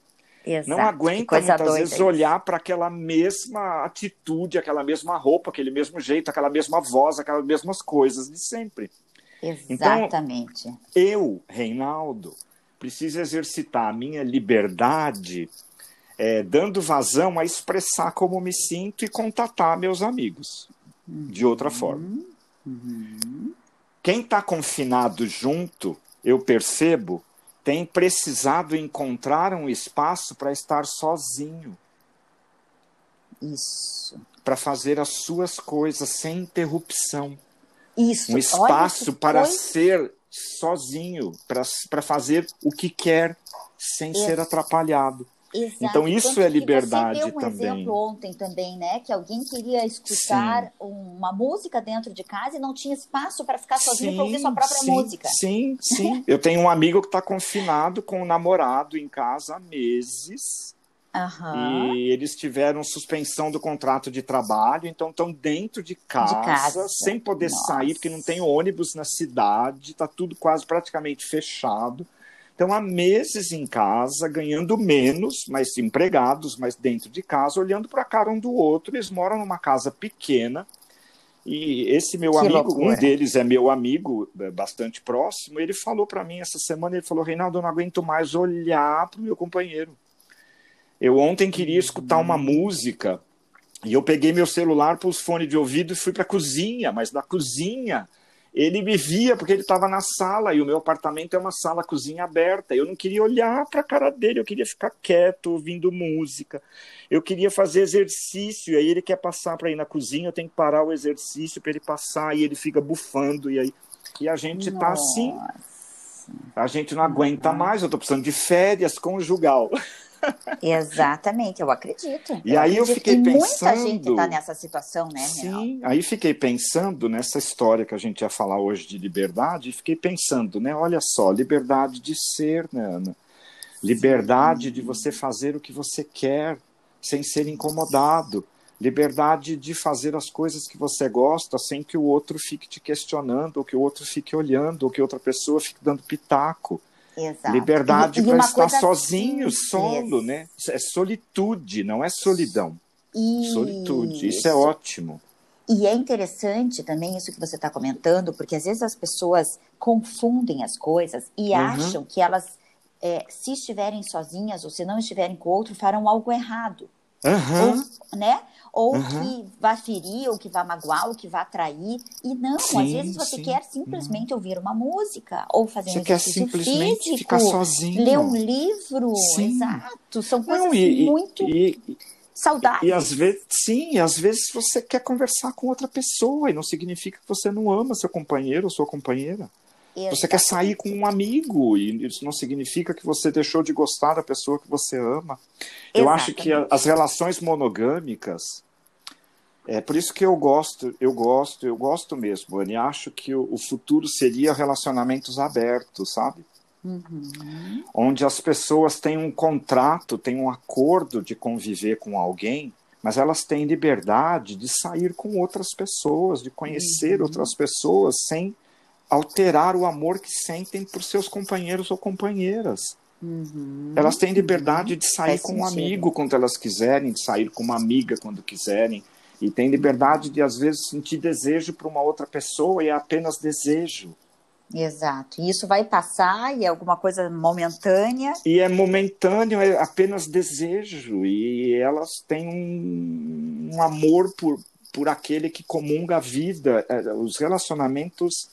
[0.47, 0.71] Exato.
[0.71, 6.29] Não aguenta muitas vezes olhar para aquela mesma atitude, aquela mesma roupa, aquele mesmo jeito,
[6.29, 8.89] aquela mesma voz, aquelas mesmas coisas de sempre.
[9.43, 10.69] Exatamente.
[10.69, 12.33] Então, eu, Reinaldo,
[12.79, 15.49] preciso exercitar a minha liberdade
[16.19, 20.69] é, dando vazão a expressar como me sinto e contatar meus amigos
[21.07, 22.21] de outra forma.
[22.65, 23.53] Uhum.
[24.03, 27.23] Quem está confinado junto, eu percebo,
[27.67, 31.77] tem precisado encontrar um espaço para estar sozinho.
[33.43, 34.21] Isso.
[34.45, 37.37] Para fazer as suas coisas sem interrupção.
[37.99, 38.33] Isso.
[38.33, 41.33] Um espaço para ser sozinho,
[41.91, 43.37] para fazer o que quer
[43.77, 44.25] sem Isso.
[44.25, 45.27] ser atrapalhado.
[45.65, 45.85] Exato.
[45.85, 47.71] Então isso Tanto é liberdade você deu um também.
[47.71, 50.71] exemplo ontem também, né, que alguém queria escutar sim.
[50.81, 54.53] uma música dentro de casa e não tinha espaço para ficar sozinho para ouvir sua
[54.53, 55.29] própria sim, música.
[55.29, 56.25] Sim, sim.
[56.29, 60.75] Eu tenho um amigo que está confinado com um namorado em casa há meses.
[61.17, 61.95] Uhum.
[61.95, 66.87] E eles tiveram suspensão do contrato de trabalho, então estão dentro de casa, de casa.
[66.89, 67.73] sem poder Nossa.
[67.73, 72.07] sair, porque não tem ônibus na cidade, está tudo quase praticamente fechado.
[72.57, 78.01] Então, há meses em casa, ganhando menos, mas empregados, mas dentro de casa, olhando para
[78.01, 78.97] a cara um do outro.
[78.97, 80.67] Eles moram numa casa pequena.
[81.45, 82.95] E esse meu que amigo, loucura.
[82.95, 87.07] um deles é meu amigo, é, bastante próximo, ele falou para mim essa semana, ele
[87.07, 89.95] falou, Reinaldo, eu não aguento mais olhar para o meu companheiro.
[90.99, 93.21] Eu ontem queria escutar uma música
[93.85, 96.91] e eu peguei meu celular para os fones de ouvido e fui para a cozinha,
[96.91, 98.09] mas da cozinha
[98.57, 101.85] ele me via porque ele estava na sala e o meu apartamento é uma sala
[101.85, 102.75] cozinha aberta.
[102.75, 106.63] Eu não queria olhar para a cara dele, eu queria ficar quieto, ouvindo música.
[107.11, 110.49] Eu queria fazer exercício, e aí ele quer passar para ir na cozinha, eu tenho
[110.49, 113.75] que parar o exercício para ele passar e ele fica bufando e aí
[114.21, 115.37] e a gente está assim.
[116.55, 119.71] A gente não aguenta mais, eu estou precisando de férias conjugal.
[120.63, 122.41] Exatamente, eu acredito.
[122.45, 122.89] E eu aí acredito.
[122.89, 123.75] eu fiquei e pensando.
[123.75, 125.21] Muita gente está nessa situação, né?
[125.21, 129.73] Sim, aí fiquei pensando nessa história que a gente ia falar hoje de liberdade, e
[129.73, 130.75] fiquei pensando, né?
[130.75, 133.17] Olha só, liberdade de ser, né, Ana?
[133.83, 134.73] Liberdade Sim.
[134.73, 136.59] de você fazer o que você quer,
[137.01, 138.45] sem ser incomodado.
[138.81, 143.59] Liberdade de fazer as coisas que você gosta sem que o outro fique te questionando,
[143.59, 146.81] ou que o outro fique olhando, ou que outra pessoa fique dando pitaco.
[147.17, 147.55] Exato.
[147.55, 149.71] Liberdade para estar sozinho, simples.
[149.71, 150.47] solo, né?
[150.69, 152.79] É solitude, não é solidão.
[153.15, 153.55] Isso.
[153.55, 155.21] Solitude, isso é ótimo.
[155.69, 160.63] E é interessante também isso que você está comentando, porque às vezes as pessoas confundem
[160.63, 161.57] as coisas e uhum.
[161.57, 162.59] acham que elas,
[163.03, 166.89] é, se estiverem sozinhas ou se não estiverem com outro, farão algo errado.
[167.25, 167.71] Uhum.
[168.13, 168.41] Ou, né?
[168.77, 169.03] Ou uhum.
[169.03, 171.99] que vá ferir, ou que vá magoar, ou que vá trair.
[172.23, 173.43] E não, sim, às vezes você sim.
[173.43, 174.37] quer simplesmente uhum.
[174.37, 178.05] ouvir uma música, ou fazer você um exercício quer simplesmente físico, ficar sozinho.
[178.05, 179.55] ler um livro, sim.
[179.55, 180.23] exato.
[180.23, 181.81] São coisas não, e, muito e,
[182.35, 182.83] saudáveis.
[182.83, 187.19] E às vezes, sim, às vezes você quer conversar com outra pessoa, e não significa
[187.19, 189.49] que você não ama seu companheiro ou sua companheira.
[189.97, 190.21] Exatamente.
[190.21, 194.13] Você quer sair com um amigo, e isso não significa que você deixou de gostar
[194.13, 195.41] da pessoa que você ama.
[195.95, 196.11] Eu Exatamente.
[196.11, 198.66] acho que as relações monogâmicas,
[199.67, 202.77] é por isso que eu gosto, eu gosto, eu gosto mesmo, Anne.
[202.77, 206.45] Acho que o, futuro seria relacionamentos abertos, sabe?
[206.85, 207.83] Uhum.
[207.93, 213.43] Onde as pessoas têm um contrato, têm um acordo de conviver com alguém, mas elas
[213.43, 217.27] têm liberdade de sair com outras pessoas, de conhecer uhum.
[217.27, 218.55] outras pessoas sem
[219.11, 222.81] alterar o amor que sentem por seus companheiros ou companheiras.
[223.21, 223.95] Uhum.
[223.97, 225.63] Elas têm liberdade de sair Faz com sentido.
[225.63, 229.03] um amigo quando elas quiserem, de sair com uma amiga quando quiserem,
[229.41, 233.39] e tem liberdade de, às vezes, sentir desejo para uma outra pessoa e é apenas
[233.39, 234.15] desejo.
[234.75, 235.41] Exato.
[235.41, 238.33] E isso vai passar e é alguma coisa momentânea.
[238.45, 241.25] E é momentâneo, é apenas desejo.
[241.25, 244.59] E elas têm um, um amor por,
[244.93, 246.85] por aquele que comunga a vida.
[246.89, 248.49] É, os relacionamentos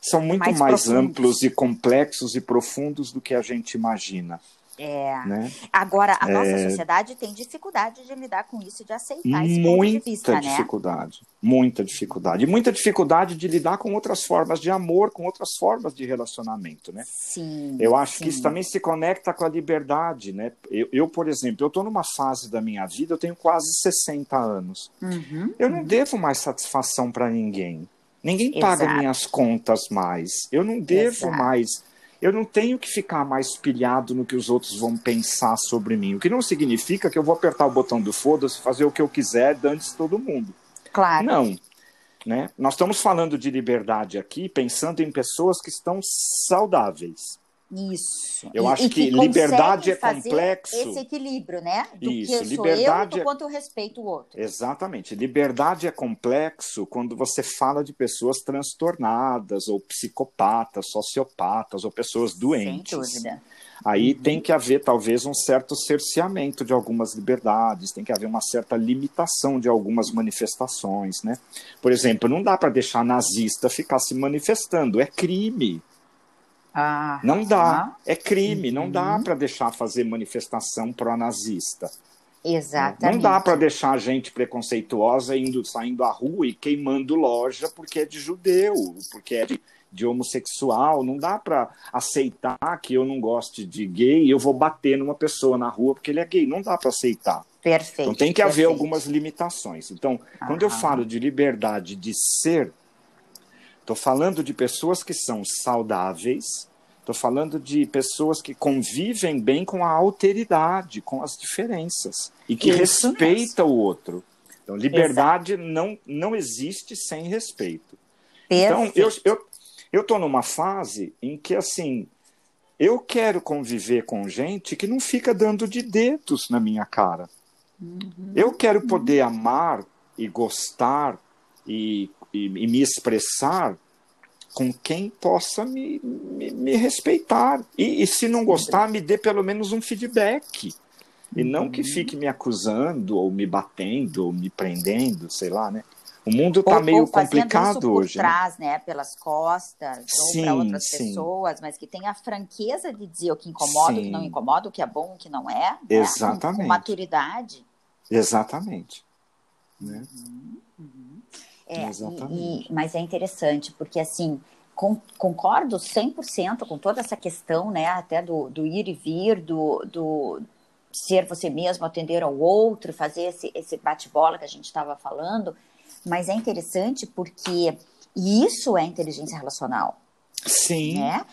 [0.00, 4.40] são muito mais, mais amplos e complexos e profundos do que a gente imagina.
[4.78, 5.26] É.
[5.26, 5.52] Né?
[5.72, 6.68] Agora, a nossa é...
[6.68, 10.40] sociedade tem dificuldade de lidar com isso, de aceitar esse muita ponto de vista, né?
[10.40, 11.28] dificuldade, né?
[11.42, 12.44] muita dificuldade.
[12.44, 16.92] E muita dificuldade de lidar com outras formas de amor, com outras formas de relacionamento,
[16.92, 17.04] né?
[17.06, 17.76] Sim.
[17.78, 18.24] Eu acho sim.
[18.24, 20.52] que isso também se conecta com a liberdade, né?
[20.70, 24.36] Eu, eu por exemplo, eu estou numa fase da minha vida, eu tenho quase 60
[24.36, 24.90] anos.
[25.00, 25.84] Uhum, eu não uhum.
[25.84, 27.88] devo mais satisfação para ninguém.
[28.22, 28.60] Ninguém Exato.
[28.60, 30.30] paga minhas contas mais.
[30.50, 31.36] Eu não devo Exato.
[31.36, 31.82] mais
[32.22, 36.14] eu não tenho que ficar mais pilhado no que os outros vão pensar sobre mim.
[36.14, 39.02] O que não significa que eu vou apertar o botão do foda-se, fazer o que
[39.02, 40.54] eu quiser, dane-se todo mundo.
[40.92, 41.26] Claro.
[41.26, 41.58] Não.
[42.24, 42.48] Né?
[42.56, 45.98] Nós estamos falando de liberdade aqui, pensando em pessoas que estão
[46.46, 47.41] saudáveis.
[47.72, 48.50] Isso.
[48.52, 50.76] Eu acho que, que liberdade é complexo.
[50.76, 51.86] Esse equilíbrio, né?
[51.94, 54.38] Do Isso, que liberdade eu, do quanto eu respeito o outro.
[54.38, 55.14] Exatamente.
[55.14, 62.90] Liberdade é complexo quando você fala de pessoas transtornadas, ou psicopatas, sociopatas, ou pessoas doentes.
[62.90, 63.42] Sem dúvida.
[63.84, 64.22] Aí uhum.
[64.22, 68.76] tem que haver, talvez, um certo cerceamento de algumas liberdades, tem que haver uma certa
[68.76, 71.36] limitação de algumas manifestações, né?
[71.80, 75.82] Por exemplo, não dá para deixar nazista ficar se manifestando, é crime.
[76.74, 78.74] Ah, não dá, é crime, uhum.
[78.74, 81.90] não dá para deixar fazer manifestação pró-nazista.
[82.44, 83.14] Exatamente.
[83.14, 88.04] Não dá para deixar gente preconceituosa indo, saindo à rua e queimando loja porque é
[88.04, 88.74] de judeu,
[89.12, 89.60] porque é de,
[89.92, 91.04] de homossexual.
[91.04, 95.14] Não dá para aceitar que eu não goste de gay e eu vou bater numa
[95.14, 96.46] pessoa na rua porque ele é gay.
[96.46, 97.44] Não dá para aceitar.
[97.62, 98.10] Perfeito.
[98.10, 98.66] Então tem que perfeito.
[98.66, 99.92] haver algumas limitações.
[99.92, 102.72] Então, quando eu falo de liberdade de ser,
[103.82, 106.44] Estou falando de pessoas que são saudáveis,
[107.00, 112.70] estou falando de pessoas que convivem bem com a alteridade, com as diferenças, e que
[112.70, 113.76] Isso respeita mesmo.
[113.76, 114.24] o outro.
[114.62, 117.98] Então, liberdade não, não existe sem respeito.
[118.48, 118.72] Perfeito.
[118.72, 119.38] Então, eu
[119.92, 122.08] eu estou numa fase em que, assim,
[122.78, 127.28] eu quero conviver com gente que não fica dando de dedos na minha cara.
[127.80, 128.32] Uhum.
[128.34, 129.28] Eu quero poder uhum.
[129.28, 129.84] amar
[130.16, 131.20] e gostar
[131.66, 133.76] e e, e me expressar
[134.54, 137.64] com quem possa me, me, me respeitar.
[137.76, 140.74] E, e, se não gostar, me dê pelo menos um feedback.
[141.34, 141.86] E não que uhum.
[141.86, 145.82] fique me acusando, ou me batendo, ou me prendendo, sei lá, né?
[146.24, 148.12] O mundo está meio complicado isso hoje.
[148.12, 148.78] Por trás, né?
[148.78, 150.98] Pelas costas, sim, ou para outras sim.
[151.08, 154.00] pessoas, mas que tem a franqueza de dizer o que incomoda, sim.
[154.00, 155.72] o que não incomoda, o que é bom, o que não é.
[155.72, 155.78] Né?
[155.88, 156.56] Exatamente.
[156.56, 157.64] Com, com maturidade.
[158.08, 159.04] Exatamente.
[159.80, 160.06] Né?
[160.14, 160.61] Uhum.
[161.72, 161.90] É,
[162.30, 164.40] e, e, mas é interessante, porque assim,
[164.74, 169.84] com, concordo 100% com toda essa questão, né, até do, do ir e vir, do,
[169.86, 170.42] do
[170.92, 175.56] ser você mesmo, atender ao outro, fazer esse, esse bate-bola que a gente estava falando,
[176.04, 177.76] mas é interessante porque
[178.16, 179.98] isso é inteligência relacional.
[180.44, 180.98] Sim.
[180.98, 181.24] Né?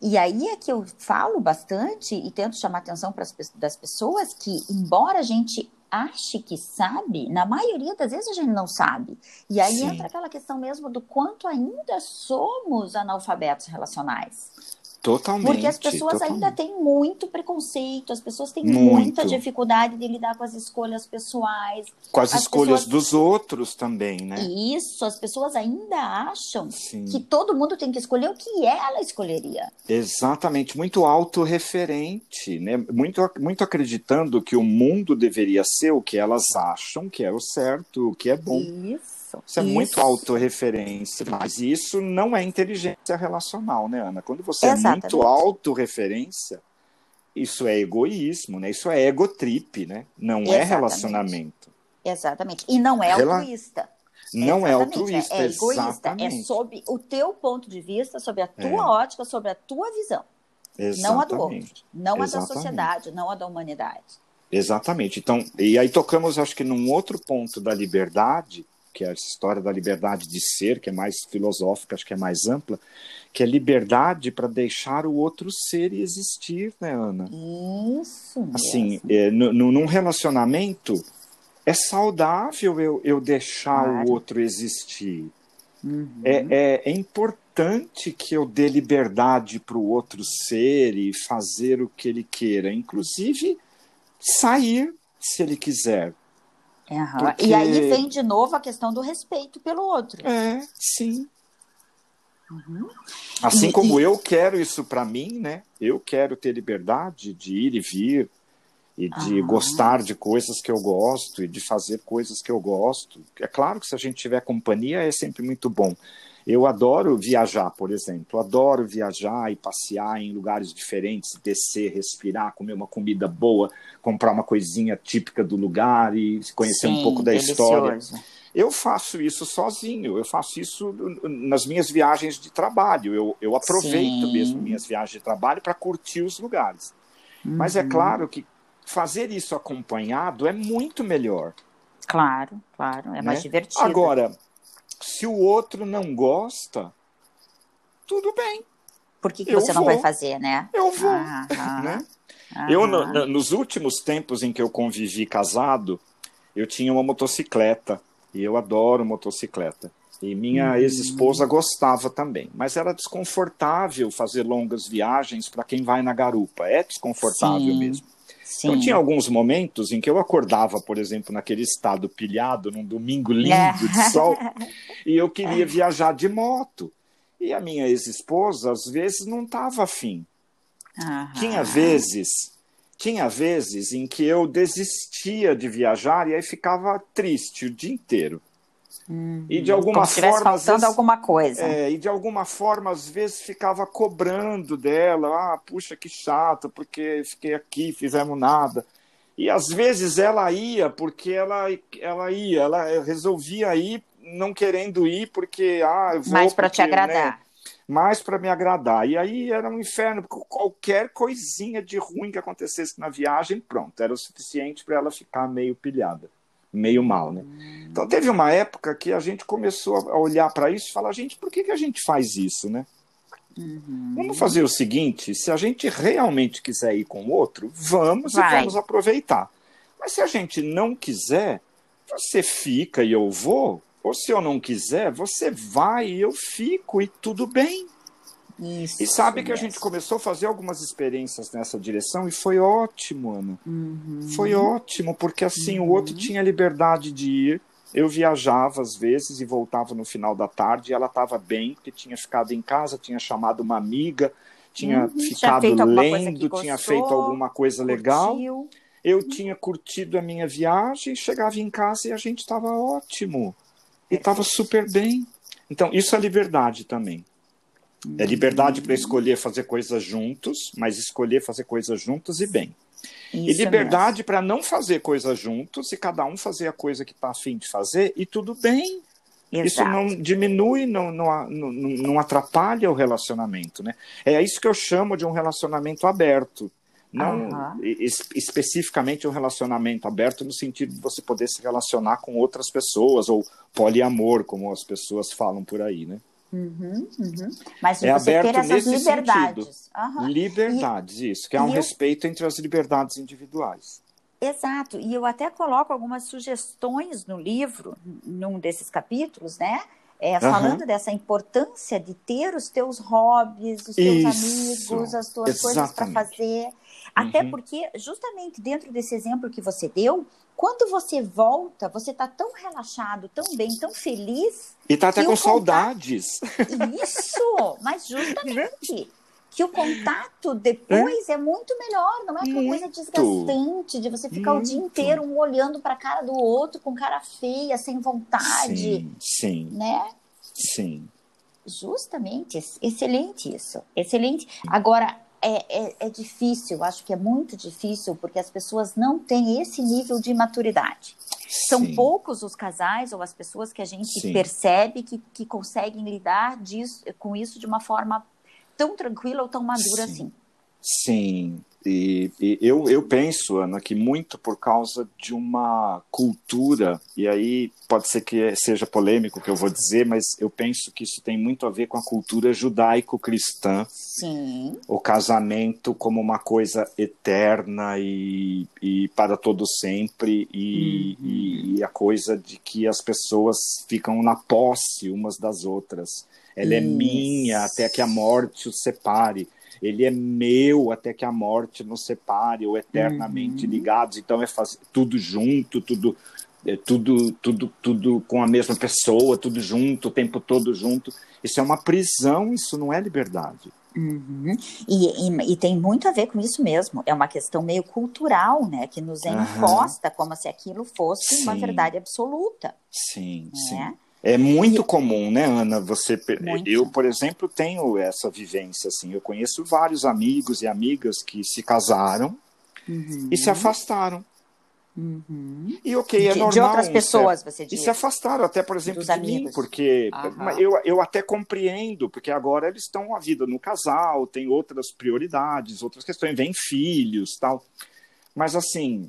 [0.00, 3.76] E aí é que eu falo bastante e tento chamar a atenção para as das
[3.76, 8.66] pessoas que, embora a gente ache que sabe, na maioria das vezes a gente não
[8.66, 9.18] sabe.
[9.48, 9.86] E aí Sim.
[9.88, 14.77] entra aquela questão mesmo do quanto ainda somos analfabetos relacionais.
[15.08, 15.46] Totalmente.
[15.46, 16.44] Porque as pessoas totalmente.
[16.44, 18.92] ainda têm muito preconceito, as pessoas têm muito.
[18.92, 21.86] muita dificuldade de lidar com as escolhas pessoais.
[22.12, 23.04] Com as, as escolhas pessoas...
[23.04, 24.36] dos outros também, né?
[24.42, 27.06] Isso, as pessoas ainda acham Sim.
[27.06, 29.72] que todo mundo tem que escolher o que ela escolheria.
[29.88, 32.76] Exatamente, muito autorreferente, né?
[32.92, 37.40] Muito, muito acreditando que o mundo deveria ser o que elas acham que é o
[37.40, 38.60] certo, o que é bom.
[38.60, 39.17] Isso.
[39.46, 39.72] Isso é isso.
[39.72, 44.22] muito autorreferência, mas isso não é inteligência relacional, né, Ana?
[44.22, 45.06] Quando você Exatamente.
[45.06, 46.62] é muito autorreferência,
[47.34, 48.70] isso é egoísmo, né?
[48.70, 50.06] Isso é egotrip, né?
[50.16, 50.60] Não Exatamente.
[50.60, 51.70] é relacionamento.
[52.04, 52.64] Exatamente.
[52.68, 53.36] E não é Rela...
[53.38, 53.88] altruísta.
[54.34, 54.98] Não é Exatamente.
[54.98, 55.88] altruísta, é, é egoísta.
[55.88, 56.40] exatamente.
[56.40, 58.74] É sob o teu ponto de vista, sobre a tua É.
[58.74, 60.24] ótica, sobre a tua visão.
[60.98, 61.56] Não a do outro.
[61.56, 61.84] Exatamente.
[61.92, 62.52] Não a da Exatamente.
[62.52, 64.18] sociedade, não a da humanidade.
[64.50, 65.18] Exatamente.
[65.18, 69.60] Então, e aí tocamos, acho que, num outro ponto da liberdade, que é a história
[69.62, 72.78] da liberdade de ser, que é mais filosófica, acho que é mais ampla,
[73.32, 77.28] que é liberdade para deixar o outro ser e existir, né, Ana?
[78.00, 78.48] Isso.
[78.54, 80.94] Assim, é, no, no- num relacionamento,
[81.66, 84.08] é saudável eu, eu deixar Claro.
[84.08, 85.26] o outro existir.
[85.84, 86.08] Uhum.
[86.24, 91.88] É, é, é importante que eu dê liberdade para o outro ser e fazer o
[91.88, 93.56] que ele queira, inclusive
[94.20, 96.12] sair se ele quiser.
[97.18, 100.26] Porque- E aí vem de novo a questão do respeito pelo outro.
[100.26, 101.28] É, sim.
[102.50, 102.88] Uhum.
[103.42, 105.62] Assim E- como e- eu quero isso para mim, né?
[105.80, 108.30] Eu quero ter liberdade de ir e vir
[108.96, 109.46] e de Aham.
[109.46, 113.20] gostar de coisas que eu gosto e de fazer coisas que eu gosto.
[113.38, 115.94] É claro que se a gente tiver companhia é sempre muito bom.
[116.48, 118.40] Eu adoro viajar, por exemplo.
[118.40, 124.42] Adoro viajar e passear em lugares diferentes, descer, respirar, comer uma comida boa, comprar uma
[124.42, 127.92] coisinha típica do lugar e conhecer Sim, um pouco da delicioso.
[127.92, 127.98] história.
[128.54, 133.14] Eu faço isso sozinho, eu faço isso nas minhas viagens de trabalho.
[133.14, 134.32] Eu, eu aproveito Sim.
[134.32, 136.94] mesmo minhas viagens de trabalho para curtir os lugares.
[137.44, 137.56] Uhum.
[137.58, 137.90] Mas é uhum.
[137.90, 138.46] claro que
[138.86, 141.52] fazer isso acompanhado é muito melhor.
[142.06, 143.22] Claro, claro, é né?
[143.22, 143.84] mais divertido.
[143.84, 144.32] Agora,
[145.18, 146.92] se o outro não gosta,
[148.06, 148.62] tudo bem.
[149.20, 149.82] Por que, que você vou.
[149.82, 150.68] não vai fazer, né?
[150.72, 151.10] Eu vou.
[151.10, 152.06] Ah, né?
[152.70, 155.98] Eu, no, nos últimos tempos em que eu convivi casado,
[156.54, 158.00] eu tinha uma motocicleta.
[158.32, 159.90] E eu adoro motocicleta.
[160.22, 160.76] E minha uhum.
[160.76, 162.48] ex-esposa gostava também.
[162.54, 166.68] Mas era desconfortável fazer longas viagens para quem vai na garupa.
[166.68, 167.78] É desconfortável Sim.
[167.78, 168.06] mesmo.
[168.48, 168.68] Sim.
[168.68, 173.30] Então tinha alguns momentos em que eu acordava, por exemplo, naquele estado pilhado, num domingo
[173.30, 173.72] lindo é.
[173.72, 174.38] de sol,
[175.04, 176.90] e eu queria viajar de moto.
[177.38, 180.24] E a minha ex-esposa, às vezes, não estava afim.
[180.98, 181.32] Uhum.
[181.34, 182.28] Tinha vezes,
[182.96, 188.40] tinha vezes em que eu desistia de viajar e aí ficava triste o dia inteiro.
[189.08, 189.46] Uhum.
[189.48, 190.42] E de alguma Como forma.
[190.42, 191.62] faltando vezes, alguma coisa.
[191.62, 195.28] É, e de alguma forma, às vezes, ficava cobrando dela.
[195.28, 198.84] Ah, puxa, que chato, porque fiquei aqui, fizemos nada.
[199.36, 201.66] E às vezes ela ia porque ela,
[202.00, 205.80] ela ia, ela resolvia ir não querendo ir porque.
[205.82, 207.38] Ah, eu vou Mais para te agradar.
[207.38, 207.38] Né,
[207.86, 209.08] mais para me agradar.
[209.08, 214.02] E aí era um inferno, porque qualquer coisinha de ruim que acontecesse na viagem, pronto,
[214.02, 216.28] era o suficiente para ela ficar meio pilhada
[216.72, 217.44] meio mal, né?
[217.90, 221.36] Então teve uma época que a gente começou a olhar para isso e falar, gente,
[221.36, 222.86] por que, que a gente faz isso, né?
[223.56, 224.12] Uhum.
[224.14, 228.54] Vamos fazer o seguinte: se a gente realmente quiser ir com o outro, vamos Vai.
[228.54, 229.50] e vamos aproveitar.
[229.98, 231.60] Mas se a gente não quiser,
[232.08, 237.02] você fica e eu vou, ou se eu não quiser, você vai e eu fico
[237.02, 237.86] e tudo bem.
[238.58, 242.58] Isso, e sabe que a gente começou a fazer algumas experiências nessa direção e foi
[242.58, 243.58] ótimo, Ana.
[243.64, 244.28] Uhum.
[244.34, 245.86] Foi ótimo, porque assim uhum.
[245.86, 246.18] o outro uhum.
[246.18, 247.60] tinha liberdade de ir.
[247.94, 251.90] Eu viajava às vezes e voltava no final da tarde e ela estava bem, porque
[251.90, 254.32] tinha ficado em casa, tinha chamado uma amiga,
[254.74, 255.20] tinha uhum.
[255.20, 257.96] ficado tinha lendo, gostou, tinha feito alguma coisa curtiu.
[257.96, 258.36] legal.
[259.04, 259.28] Eu uhum.
[259.28, 263.54] tinha curtido a minha viagem, chegava em casa e a gente estava ótimo.
[264.10, 265.24] E estava super bem.
[265.70, 267.24] Então, isso é liberdade também.
[268.16, 272.74] É liberdade para escolher fazer coisas juntos, mas escolher fazer coisas juntos e bem.
[273.32, 277.12] Isso e liberdade para não fazer coisas juntos e cada um fazer a coisa que
[277.12, 279.02] está afim de fazer e tudo bem.
[279.50, 279.66] Exato.
[279.66, 283.82] Isso não diminui, não, não, não, não atrapalha o relacionamento.
[283.82, 283.94] Né?
[284.24, 286.70] É isso que eu chamo de um relacionamento aberto.
[287.10, 287.84] Não uhum.
[287.84, 293.30] es especificamente um relacionamento aberto no sentido de você poder se relacionar com outras pessoas,
[293.30, 296.20] ou poliamor, como as pessoas falam por aí, né?
[296.52, 297.50] Uhum, uhum.
[297.82, 299.90] Mas é você ter essas liberdades.
[299.96, 300.26] Uhum.
[300.28, 302.30] Liberdades, e, isso, que é um respeito eu...
[302.30, 304.02] entre as liberdades individuais.
[304.40, 309.82] Exato, e eu até coloco algumas sugestões no livro, num desses capítulos, né?
[310.20, 314.92] É, falando dessa importância de ter os teus hobbies, os teus isso.
[314.94, 315.60] amigos, as tuas Exatamente.
[315.60, 316.68] coisas para fazer.
[317.14, 317.50] Até uhum.
[317.50, 320.26] porque, justamente dentro desse exemplo que você deu,
[320.56, 324.76] quando você volta, você está tão relaxado, tão bem, tão feliz.
[324.88, 325.44] E está até com contato...
[325.44, 326.40] saudades.
[327.00, 329.08] Isso, mas justamente.
[329.50, 331.32] Que o contato depois é?
[331.32, 332.68] é, muito melhor, não é aquela muito.
[332.68, 334.66] coisa desgastante de você ficar muito.
[334.66, 338.76] o dia inteiro um olhando para a cara do outro com cara feia, sem vontade.
[338.76, 339.68] Sim, sim.
[339.72, 340.10] Né?
[340.54, 341.08] Sim.
[341.66, 344.48] Justamente, excelente isso, excelente.
[344.68, 349.60] Agora, é, é, é, difícil, acho que é muito difícil, porque as pessoas não têm
[349.60, 351.16] esse nível de maturidade.
[351.48, 351.68] Sim.
[351.68, 354.32] São poucos os casais ou as pessoas que a gente Sim.
[354.32, 358.26] percebe que, que conseguem lidar disso, com isso de uma forma
[358.78, 360.12] tão tranquila ou tão madura Sim.
[360.12, 360.32] assim.
[360.80, 367.26] Sim, e, e, eu, eu penso, Ana, que muito por causa de uma cultura, e
[367.26, 371.04] aí pode ser que seja polêmico o que eu vou dizer, mas eu penso que
[371.04, 373.86] isso tem muito a ver com a cultura judaico-cristã.
[373.88, 374.76] Sim.
[374.86, 381.26] O casamento como uma coisa eterna e, e para todo sempre, e, uhum.
[381.26, 383.56] e, e a coisa de que as pessoas
[383.88, 386.26] ficam na posse umas das outras.
[386.56, 389.48] Ela é minha até que a morte os separe
[389.82, 393.70] ele é meu até que a morte nos separe, ou eternamente uhum.
[393.70, 394.18] ligados.
[394.18, 396.16] Então é fazer tudo junto, tudo,
[396.66, 401.12] é, tudo, tudo, tudo com a mesma pessoa, tudo junto, o tempo todo junto.
[401.42, 403.70] Isso é uma prisão, isso não é liberdade.
[403.96, 404.56] Uhum.
[404.86, 407.02] E, e, e, tem muito a ver com isso mesmo.
[407.06, 408.86] É uma questão meio cultural, né?
[408.86, 410.14] Que nos é imposta uhum.
[410.16, 411.42] como se aquilo fosse sim.
[411.42, 412.74] uma verdade absoluta.
[412.90, 413.50] Sim, né?
[413.54, 413.98] sim.
[414.22, 415.80] É muito comum, né, Ana?
[415.80, 416.68] Você, muito.
[416.68, 419.12] eu, por exemplo, tenho essa vivência assim.
[419.12, 422.36] Eu conheço vários amigos e amigas que se casaram
[422.88, 423.28] uhum.
[423.30, 424.24] e se afastaram.
[424.96, 425.78] Uhum.
[425.84, 426.50] E ok, é de, normal.
[426.50, 427.78] De outras pessoas, você diz.
[427.78, 429.44] E se afastaram, até, por exemplo, Dos de amigos.
[429.44, 430.50] mim, porque uhum.
[430.58, 435.84] eu, eu até compreendo, porque agora eles estão a vida no casal, tem outras prioridades,
[435.84, 437.64] outras questões, vem filhos tal.
[438.34, 439.08] Mas assim,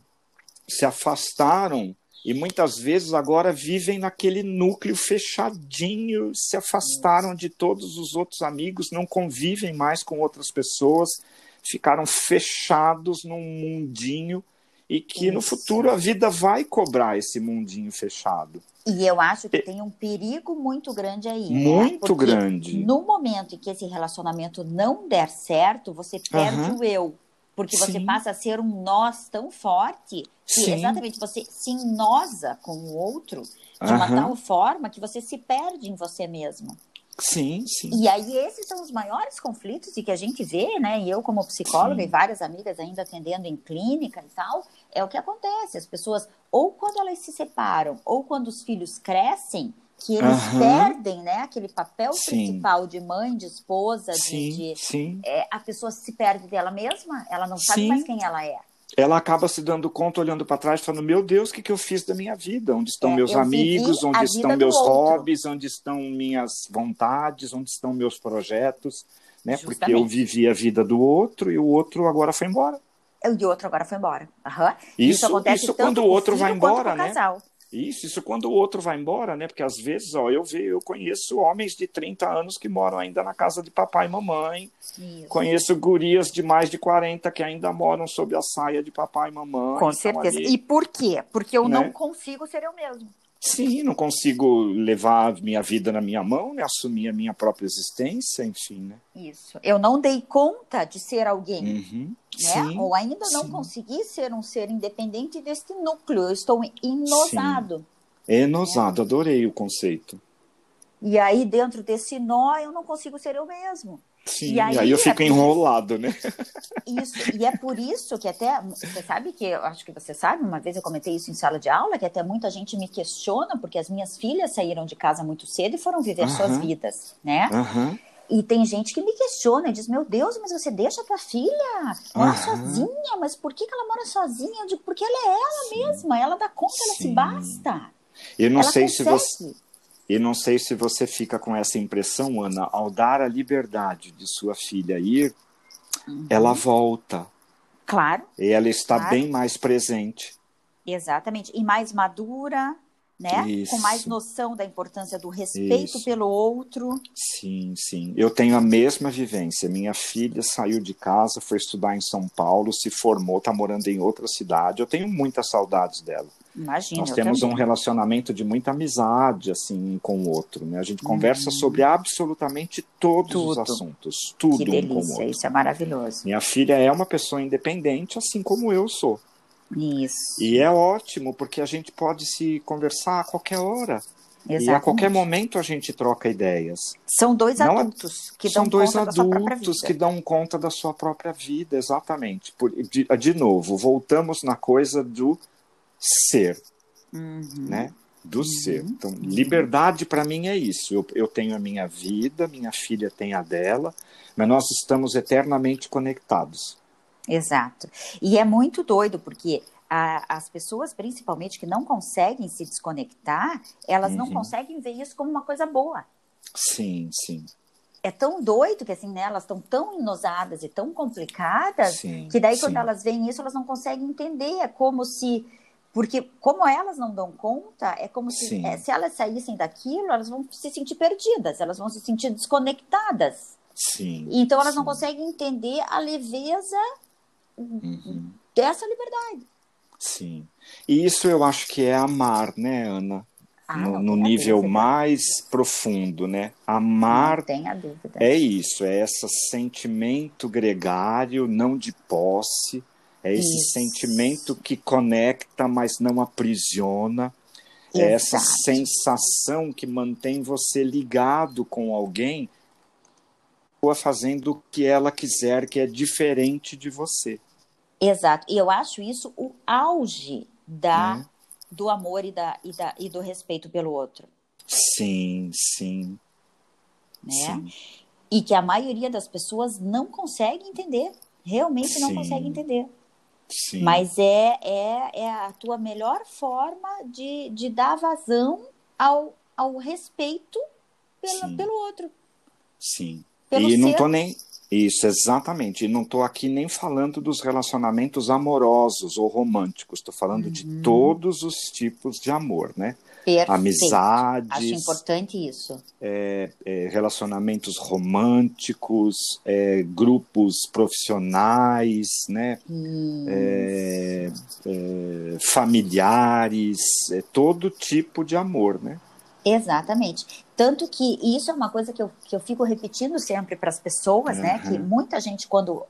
[0.70, 8.16] se afastaram e muitas vezes agora vivem naquele núcleo fechadinho, se afastaram de todos os
[8.16, 11.10] outros amigos, não convivem mais com outras pessoas,
[11.64, 14.44] ficaram fechados num mundinho
[14.90, 15.34] e que Isso.
[15.34, 18.62] no futuro a vida vai cobrar esse mundinho fechado.
[18.88, 21.50] E eu acho que tem um perigo muito grande aí.
[21.50, 21.60] Né?
[21.60, 22.26] Muito né?
[22.26, 22.78] grande.
[22.78, 26.80] No momento em que esse relacionamento não der certo, você perde uhum.
[26.80, 27.16] o eu.
[27.60, 27.92] Porque Sim.
[27.92, 30.76] você passa a ser um nós tão forte que Sim.
[30.76, 35.90] exatamente você se enosa com o outro de uma tal forma que você se perde
[35.90, 36.78] em você mesmo.
[37.20, 37.90] Sim, sim.
[38.02, 41.02] E aí esses são os maiores conflitos e que a gente vê, né?
[41.02, 42.08] E eu como psicóloga sim.
[42.08, 45.78] e várias amigas ainda atendendo em clínica e tal, é o que acontece.
[45.78, 50.60] As pessoas ou quando elas se separam ou quando os filhos crescem, que eles uhum.
[50.60, 51.42] perdem, né?
[51.42, 52.32] Aquele papel sim.
[52.32, 55.22] principal de mãe, de esposa, sim, de, sim.
[55.26, 57.26] É, a pessoa se perde dela mesma.
[57.30, 58.58] Ela não sabe mais quem ela é
[58.98, 61.78] ela acaba se dando conta, olhando para trás, falando: Meu Deus, o que, que eu
[61.78, 62.76] fiz da minha vida?
[62.76, 64.04] Onde estão é, meus amigos?
[64.04, 65.46] Onde estão meus hobbies?
[65.46, 67.54] Onde estão minhas vontades?
[67.54, 69.06] Onde estão meus projetos?
[69.46, 69.58] Né?
[69.58, 72.80] Porque eu vivi a vida do outro e o outro agora foi embora.
[73.24, 74.28] E o outro agora foi embora.
[74.46, 74.74] Uhum.
[74.98, 77.08] Isso, isso acontece isso quando o outro vai embora, né?
[77.08, 77.42] Casal.
[77.72, 79.48] Isso, isso quando o outro vai embora, né?
[79.48, 83.24] Porque às vezes, ó, eu vejo, eu conheço homens de 30 anos que moram ainda
[83.24, 84.72] na casa de papai e mamãe.
[84.98, 85.28] Isso.
[85.28, 89.34] Conheço gurias de mais de 40 que ainda moram sob a saia de papai e
[89.34, 89.78] mamãe.
[89.78, 90.38] Com certeza.
[90.38, 91.24] Ali, e por quê?
[91.32, 91.80] Porque eu né?
[91.80, 93.08] não consigo ser eu mesmo.
[93.42, 96.62] Sim, não consigo levar minha vida na minha mão, né?
[96.62, 98.96] assumir a minha própria existência, enfim, né?
[99.16, 99.58] Isso.
[99.64, 102.16] Eu não dei conta de ser alguém, uhum.
[102.44, 102.52] né?
[102.52, 103.52] Sim, Ou ainda não sim.
[103.52, 106.24] consegui ser um ser independente deste núcleo.
[106.24, 107.86] Eu estou enosado.
[108.28, 109.06] Enosado, né?
[109.06, 110.20] adorei o conceito.
[111.02, 114.02] E aí, dentro desse nó, eu não consigo ser eu mesmo.
[114.30, 116.16] Sim, e aí, aí eu é fico é enrolado, né?
[116.86, 120.44] Isso, e é por isso que até, você sabe que, eu acho que você sabe,
[120.44, 123.58] uma vez eu comentei isso em sala de aula, que até muita gente me questiona,
[123.60, 126.38] porque as minhas filhas saíram de casa muito cedo e foram viver uh -huh.
[126.38, 127.48] suas vidas, né?
[127.48, 128.00] Uh -huh.
[128.30, 131.18] E tem gente que me questiona e diz: Meu Deus, mas você deixa a tua
[131.18, 133.18] filha morar sozinha?
[133.20, 134.62] Mas por que, que ela mora sozinha?
[134.62, 135.88] Eu digo: Porque ela é ela Sim.
[135.88, 136.84] mesma, ela dá conta, Sim.
[136.86, 137.92] ela se basta.
[138.38, 139.20] Eu não ela sei consegue.
[139.20, 139.56] se você
[140.10, 144.26] e não sei se você fica com essa impressão, Ana, ao dar a liberdade de
[144.26, 145.36] sua filha ir,
[146.08, 146.26] uhum.
[146.32, 147.28] ela volta.
[147.86, 148.24] Claro.
[148.38, 149.12] E ela está claro.
[149.12, 150.34] bem mais presente.
[150.84, 151.52] Exatamente.
[151.54, 152.76] E mais madura,
[153.20, 153.48] né?
[153.48, 153.72] Isso.
[153.76, 156.04] Com mais noção da importância do respeito Isso.
[156.04, 157.00] pelo outro.
[157.14, 158.14] Sim, sim.
[158.18, 159.70] Eu tenho a mesma vivência.
[159.70, 164.00] Minha filha saiu de casa, foi estudar em São Paulo, se formou, está morando em
[164.00, 164.82] outra cidade.
[164.82, 166.30] Eu tenho muitas saudades dela.
[166.60, 167.56] Imagina, Nós temos também.
[167.56, 170.78] um relacionamento de muita amizade assim com o outro, né?
[170.78, 171.54] A gente conversa hum.
[171.54, 173.50] sobre absolutamente todos tudo.
[173.52, 175.30] os assuntos, tudo que delícia, um com o outro.
[175.30, 176.22] Isso é maravilhoso.
[176.26, 179.22] Minha filha é uma pessoa independente, assim como eu sou.
[179.78, 180.42] Isso.
[180.42, 184.02] E é ótimo porque a gente pode se conversar a qualquer hora.
[184.50, 184.66] Exatamente.
[184.66, 186.80] E a qualquer momento a gente troca ideias.
[187.08, 191.32] São dois Não adultos que dão dois conta adultos que dão conta da sua própria
[191.32, 192.52] vida, exatamente.
[192.58, 195.38] Por, de, de novo, voltamos na coisa do
[196.00, 196.62] ser,
[197.14, 197.42] uhum.
[197.58, 197.94] né?
[198.24, 198.44] Do uhum.
[198.44, 198.84] ser.
[198.84, 200.94] Então, liberdade para mim é isso.
[200.94, 203.94] Eu, eu tenho a minha vida, minha filha tem a dela,
[204.36, 206.78] mas nós estamos eternamente conectados.
[207.28, 207.90] Exato.
[208.22, 214.12] E é muito doido, porque a, as pessoas, principalmente, que não conseguem se desconectar, elas
[214.12, 214.18] uhum.
[214.18, 216.06] não conseguem ver isso como uma coisa boa.
[216.56, 217.46] Sim, sim
[218.02, 222.40] é tão doido que assim, né, elas estão tão inosadas e tão complicadas sim, que
[222.40, 222.62] daí sim.
[222.62, 224.60] quando elas veem isso, elas não conseguem entender.
[224.60, 225.46] É como se
[225.94, 230.30] porque, como elas não dão conta, é como se, é, se elas saíssem daquilo, elas
[230.30, 233.58] vão se sentir perdidas, elas vão se sentir desconectadas.
[233.74, 234.28] Sim.
[234.30, 234.78] Então, elas sim.
[234.78, 236.78] não conseguem entender a leveza
[237.58, 238.30] uhum.
[238.56, 239.48] dessa liberdade.
[239.98, 240.48] Sim.
[240.88, 243.26] E isso eu acho que é amar, né, Ana?
[243.68, 245.22] Ah, no, no nível mais
[245.52, 246.54] profundo, né?
[246.66, 248.14] Amar não tenha dúvida.
[248.16, 252.84] é isso, é esse sentimento gregário, não de posse,
[253.24, 253.72] é esse Isso.
[253.72, 257.34] sentimento que conecta, mas não aprisiona.
[257.94, 258.10] Exato.
[258.10, 262.50] É essa sensação que mantém você ligado com alguém,
[263.96, 267.40] fazendo o que ela quiser, que é diferente de você.
[268.00, 268.46] Exato.
[268.50, 271.30] E eu acho isso o auge da, é.
[271.72, 274.28] do amor e, da, e, da, e do respeito pelo outro.
[274.68, 276.20] Sim, sim.
[277.24, 277.34] Né?
[277.34, 277.74] Sim.
[278.32, 281.12] E que a maioria das pessoas não consegue entender.
[281.44, 282.16] Realmente não sim.
[282.16, 282.86] consegue entender.
[283.50, 283.82] Sim.
[283.82, 288.62] Mas é, é, é a tua melhor forma de, de dar vazão
[288.98, 290.60] ao, ao respeito
[291.22, 292.12] pelo, pelo outro.
[292.80, 293.24] Sim.
[293.50, 293.78] Pelo e ser.
[293.78, 294.36] não tô nem.
[294.72, 295.86] Isso, exatamente.
[295.86, 300.00] E não estou aqui nem falando dos relacionamentos amorosos ou românticos.
[300.00, 300.52] Estou falando uhum.
[300.52, 302.96] de todos os tipos de amor, né?
[303.36, 303.52] Perfeito.
[303.52, 304.52] Amizades.
[304.52, 305.82] Acho importante isso.
[306.02, 309.16] É, é, relacionamentos românticos,
[309.46, 312.60] é, grupos profissionais, né?
[313.28, 314.32] É,
[314.66, 316.80] é, familiares,
[317.12, 319.00] é todo tipo de amor, né?
[319.46, 320.46] Exatamente.
[320.56, 323.80] Tanto que isso é uma coisa que eu, que eu fico repetindo sempre para as
[323.80, 324.44] pessoas, uhum.
[324.44, 324.60] né?
[324.60, 324.86] Que uhum.
[324.86, 325.84] muita gente, quando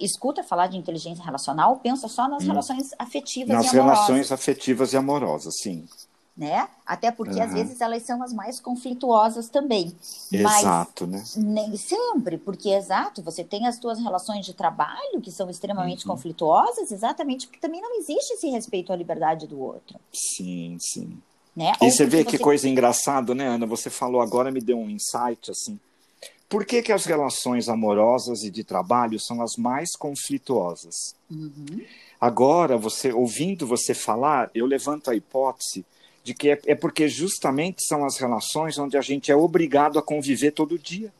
[0.00, 2.48] escuta falar de inteligência relacional, pensa só nas hum.
[2.48, 3.98] relações afetivas nas e amorosas.
[3.98, 5.86] Nas relações afetivas e amorosas, sim.
[6.34, 6.66] Né?
[6.86, 7.42] Até porque uhum.
[7.42, 9.94] às vezes elas são as mais conflituosas também.
[10.32, 11.44] Exato, Mas, né?
[11.44, 16.14] Nem sempre, porque exato, você tem as suas relações de trabalho que são extremamente uhum.
[16.14, 20.00] conflituosas, exatamente porque também não existe esse respeito à liberdade do outro.
[20.10, 21.18] Sim, sim.
[21.54, 21.72] Né?
[21.82, 23.66] E você vê que coisa engraçada, né, Ana?
[23.66, 25.78] Você falou agora, me deu um insight assim.
[26.48, 31.14] Por que, que as relações amorosas e de trabalho são as mais conflituosas?
[31.30, 31.82] Uhum.
[32.20, 35.84] Agora, você ouvindo você falar, eu levanto a hipótese
[36.22, 40.02] de que é, é, porque justamente são as relações onde a gente é obrigado a
[40.02, 41.12] conviver todo dia.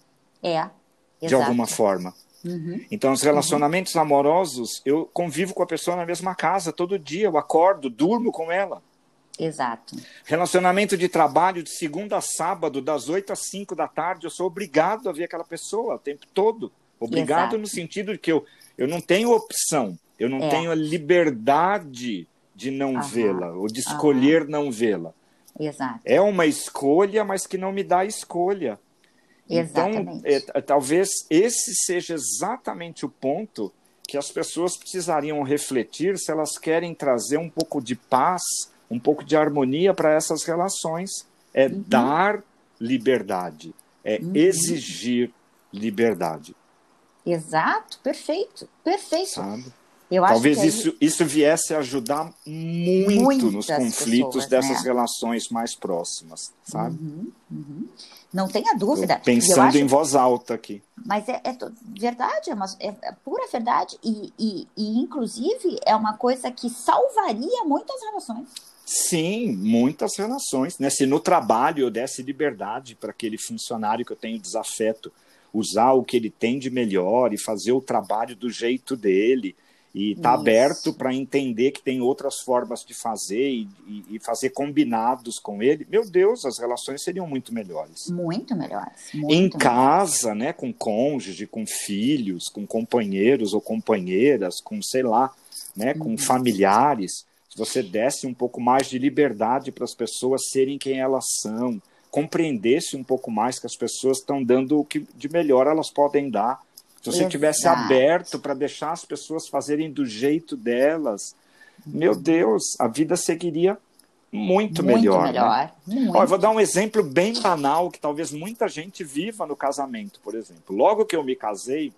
[0.42, 0.56] É.
[0.56, 0.72] Exato.
[1.20, 2.14] De alguma forma.
[2.44, 2.84] Uhum.
[2.90, 4.02] Então, os relacionamentos uhum.
[4.02, 8.50] amorosos, eu convivo com a pessoa na mesma casa todo dia, eu acordo, durmo com
[8.50, 8.82] ela.
[9.38, 9.96] Exato.
[10.24, 14.46] Relacionamento de trabalho de segunda a sábado, das 8 às 5 da tarde, eu sou
[14.46, 16.70] obrigado a ver aquela pessoa o tempo todo.
[16.98, 17.58] Obrigado Exato.
[17.58, 18.44] no sentido de que eu,
[18.76, 20.48] eu não tenho opção, eu não é.
[20.48, 25.12] tenho a liberdade de não vê-la, ou de escolher não vê-la.
[25.58, 26.00] Exato.
[26.04, 28.78] É uma escolha, mas que não me dá escolha.
[29.48, 30.22] Então, Exatamente.
[30.26, 33.72] Então, é, talvez esse seja exatamente o ponto
[34.06, 38.42] que as pessoas precisariam refletir se elas querem trazer um pouco de paz
[38.92, 41.26] um pouco de harmonia para essas relações.
[41.54, 41.84] É uhum.
[41.86, 42.42] dar
[42.78, 43.74] liberdade,
[44.04, 44.32] é uhum.
[44.34, 45.32] exigir
[45.72, 46.54] liberdade.
[47.24, 49.30] Exato, perfeito, perfeito.
[49.30, 49.64] Sabe?
[50.12, 54.82] Eu Talvez acho isso, isso viesse a ajudar muito nos conflitos pessoas, dessas né?
[54.84, 56.98] relações mais próximas, sabe?
[57.02, 57.88] Uhum, uhum.
[58.30, 59.14] Não tenha dúvida.
[59.14, 59.78] Eu pensando acho...
[59.78, 60.82] em voz alta aqui.
[61.02, 61.56] Mas é, é
[61.98, 63.98] verdade, é, uma, é, é pura verdade.
[64.04, 68.48] E, e, e, inclusive, é uma coisa que salvaria muitas relações.
[68.84, 70.78] Sim, muitas relações.
[70.78, 70.90] Né?
[70.90, 75.10] Se no trabalho eu desse liberdade para aquele funcionário que eu tenho desafeto
[75.52, 79.54] usar o que ele tem de melhor e fazer o trabalho do jeito dele
[79.94, 84.50] e tá aberto para entender que tem outras formas de fazer e, e, e, fazer
[84.50, 88.08] combinados com ele, meu Deus, as relações seriam muito melhores.
[88.08, 89.10] Muito melhores.
[89.12, 95.30] Muito em casa, né, com cônjuge, com filhos, com companheiros ou companheiras, com sei lá,
[95.76, 96.18] né, com uhum.
[96.18, 101.26] familiares se você desse um pouco mais de liberdade para as pessoas serem quem elas
[101.42, 105.90] são, compreendesse um pouco mais que as pessoas estão dando o que de melhor elas
[105.90, 106.62] podem dar.
[107.02, 111.34] Se você tivesse aberto para deixar as pessoas fazerem do jeito delas,
[111.84, 113.76] meu Deus, a vida seguiria
[114.30, 115.24] muito, muito melhor.
[115.24, 115.50] melhor.
[115.50, 115.72] Né?
[115.86, 116.16] Muito.
[116.16, 120.20] Ó, eu vou dar um exemplo bem banal que talvez muita gente viva no casamento,
[120.22, 120.74] por exemplo.
[120.74, 121.92] Logo que eu me casei,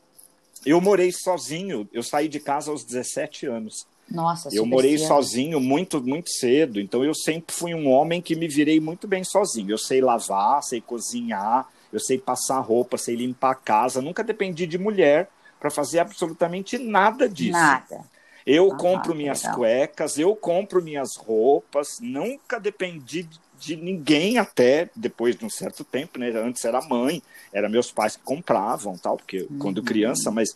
[0.64, 1.86] eu morei sozinho.
[1.92, 3.86] Eu saí de casa aos 17 anos.
[4.11, 5.09] Nossa, eu morei cedo.
[5.09, 9.24] sozinho muito, muito cedo, então eu sempre fui um homem que me virei muito bem
[9.24, 9.70] sozinho.
[9.70, 14.03] Eu sei lavar, sei cozinhar, eu sei passar roupa, sei limpar a casa.
[14.03, 15.28] Nunca dependi de mulher
[15.61, 17.53] para fazer absolutamente nada disso.
[17.53, 18.01] Nada.
[18.45, 19.57] Eu ah, compro minhas legal.
[19.57, 23.28] cuecas, eu compro minhas roupas, nunca dependi
[23.59, 26.30] de ninguém até depois de um certo tempo, né?
[26.30, 27.22] Antes era mãe,
[27.53, 29.59] era meus pais que compravam, tal, porque uhum.
[29.59, 30.55] quando criança, mas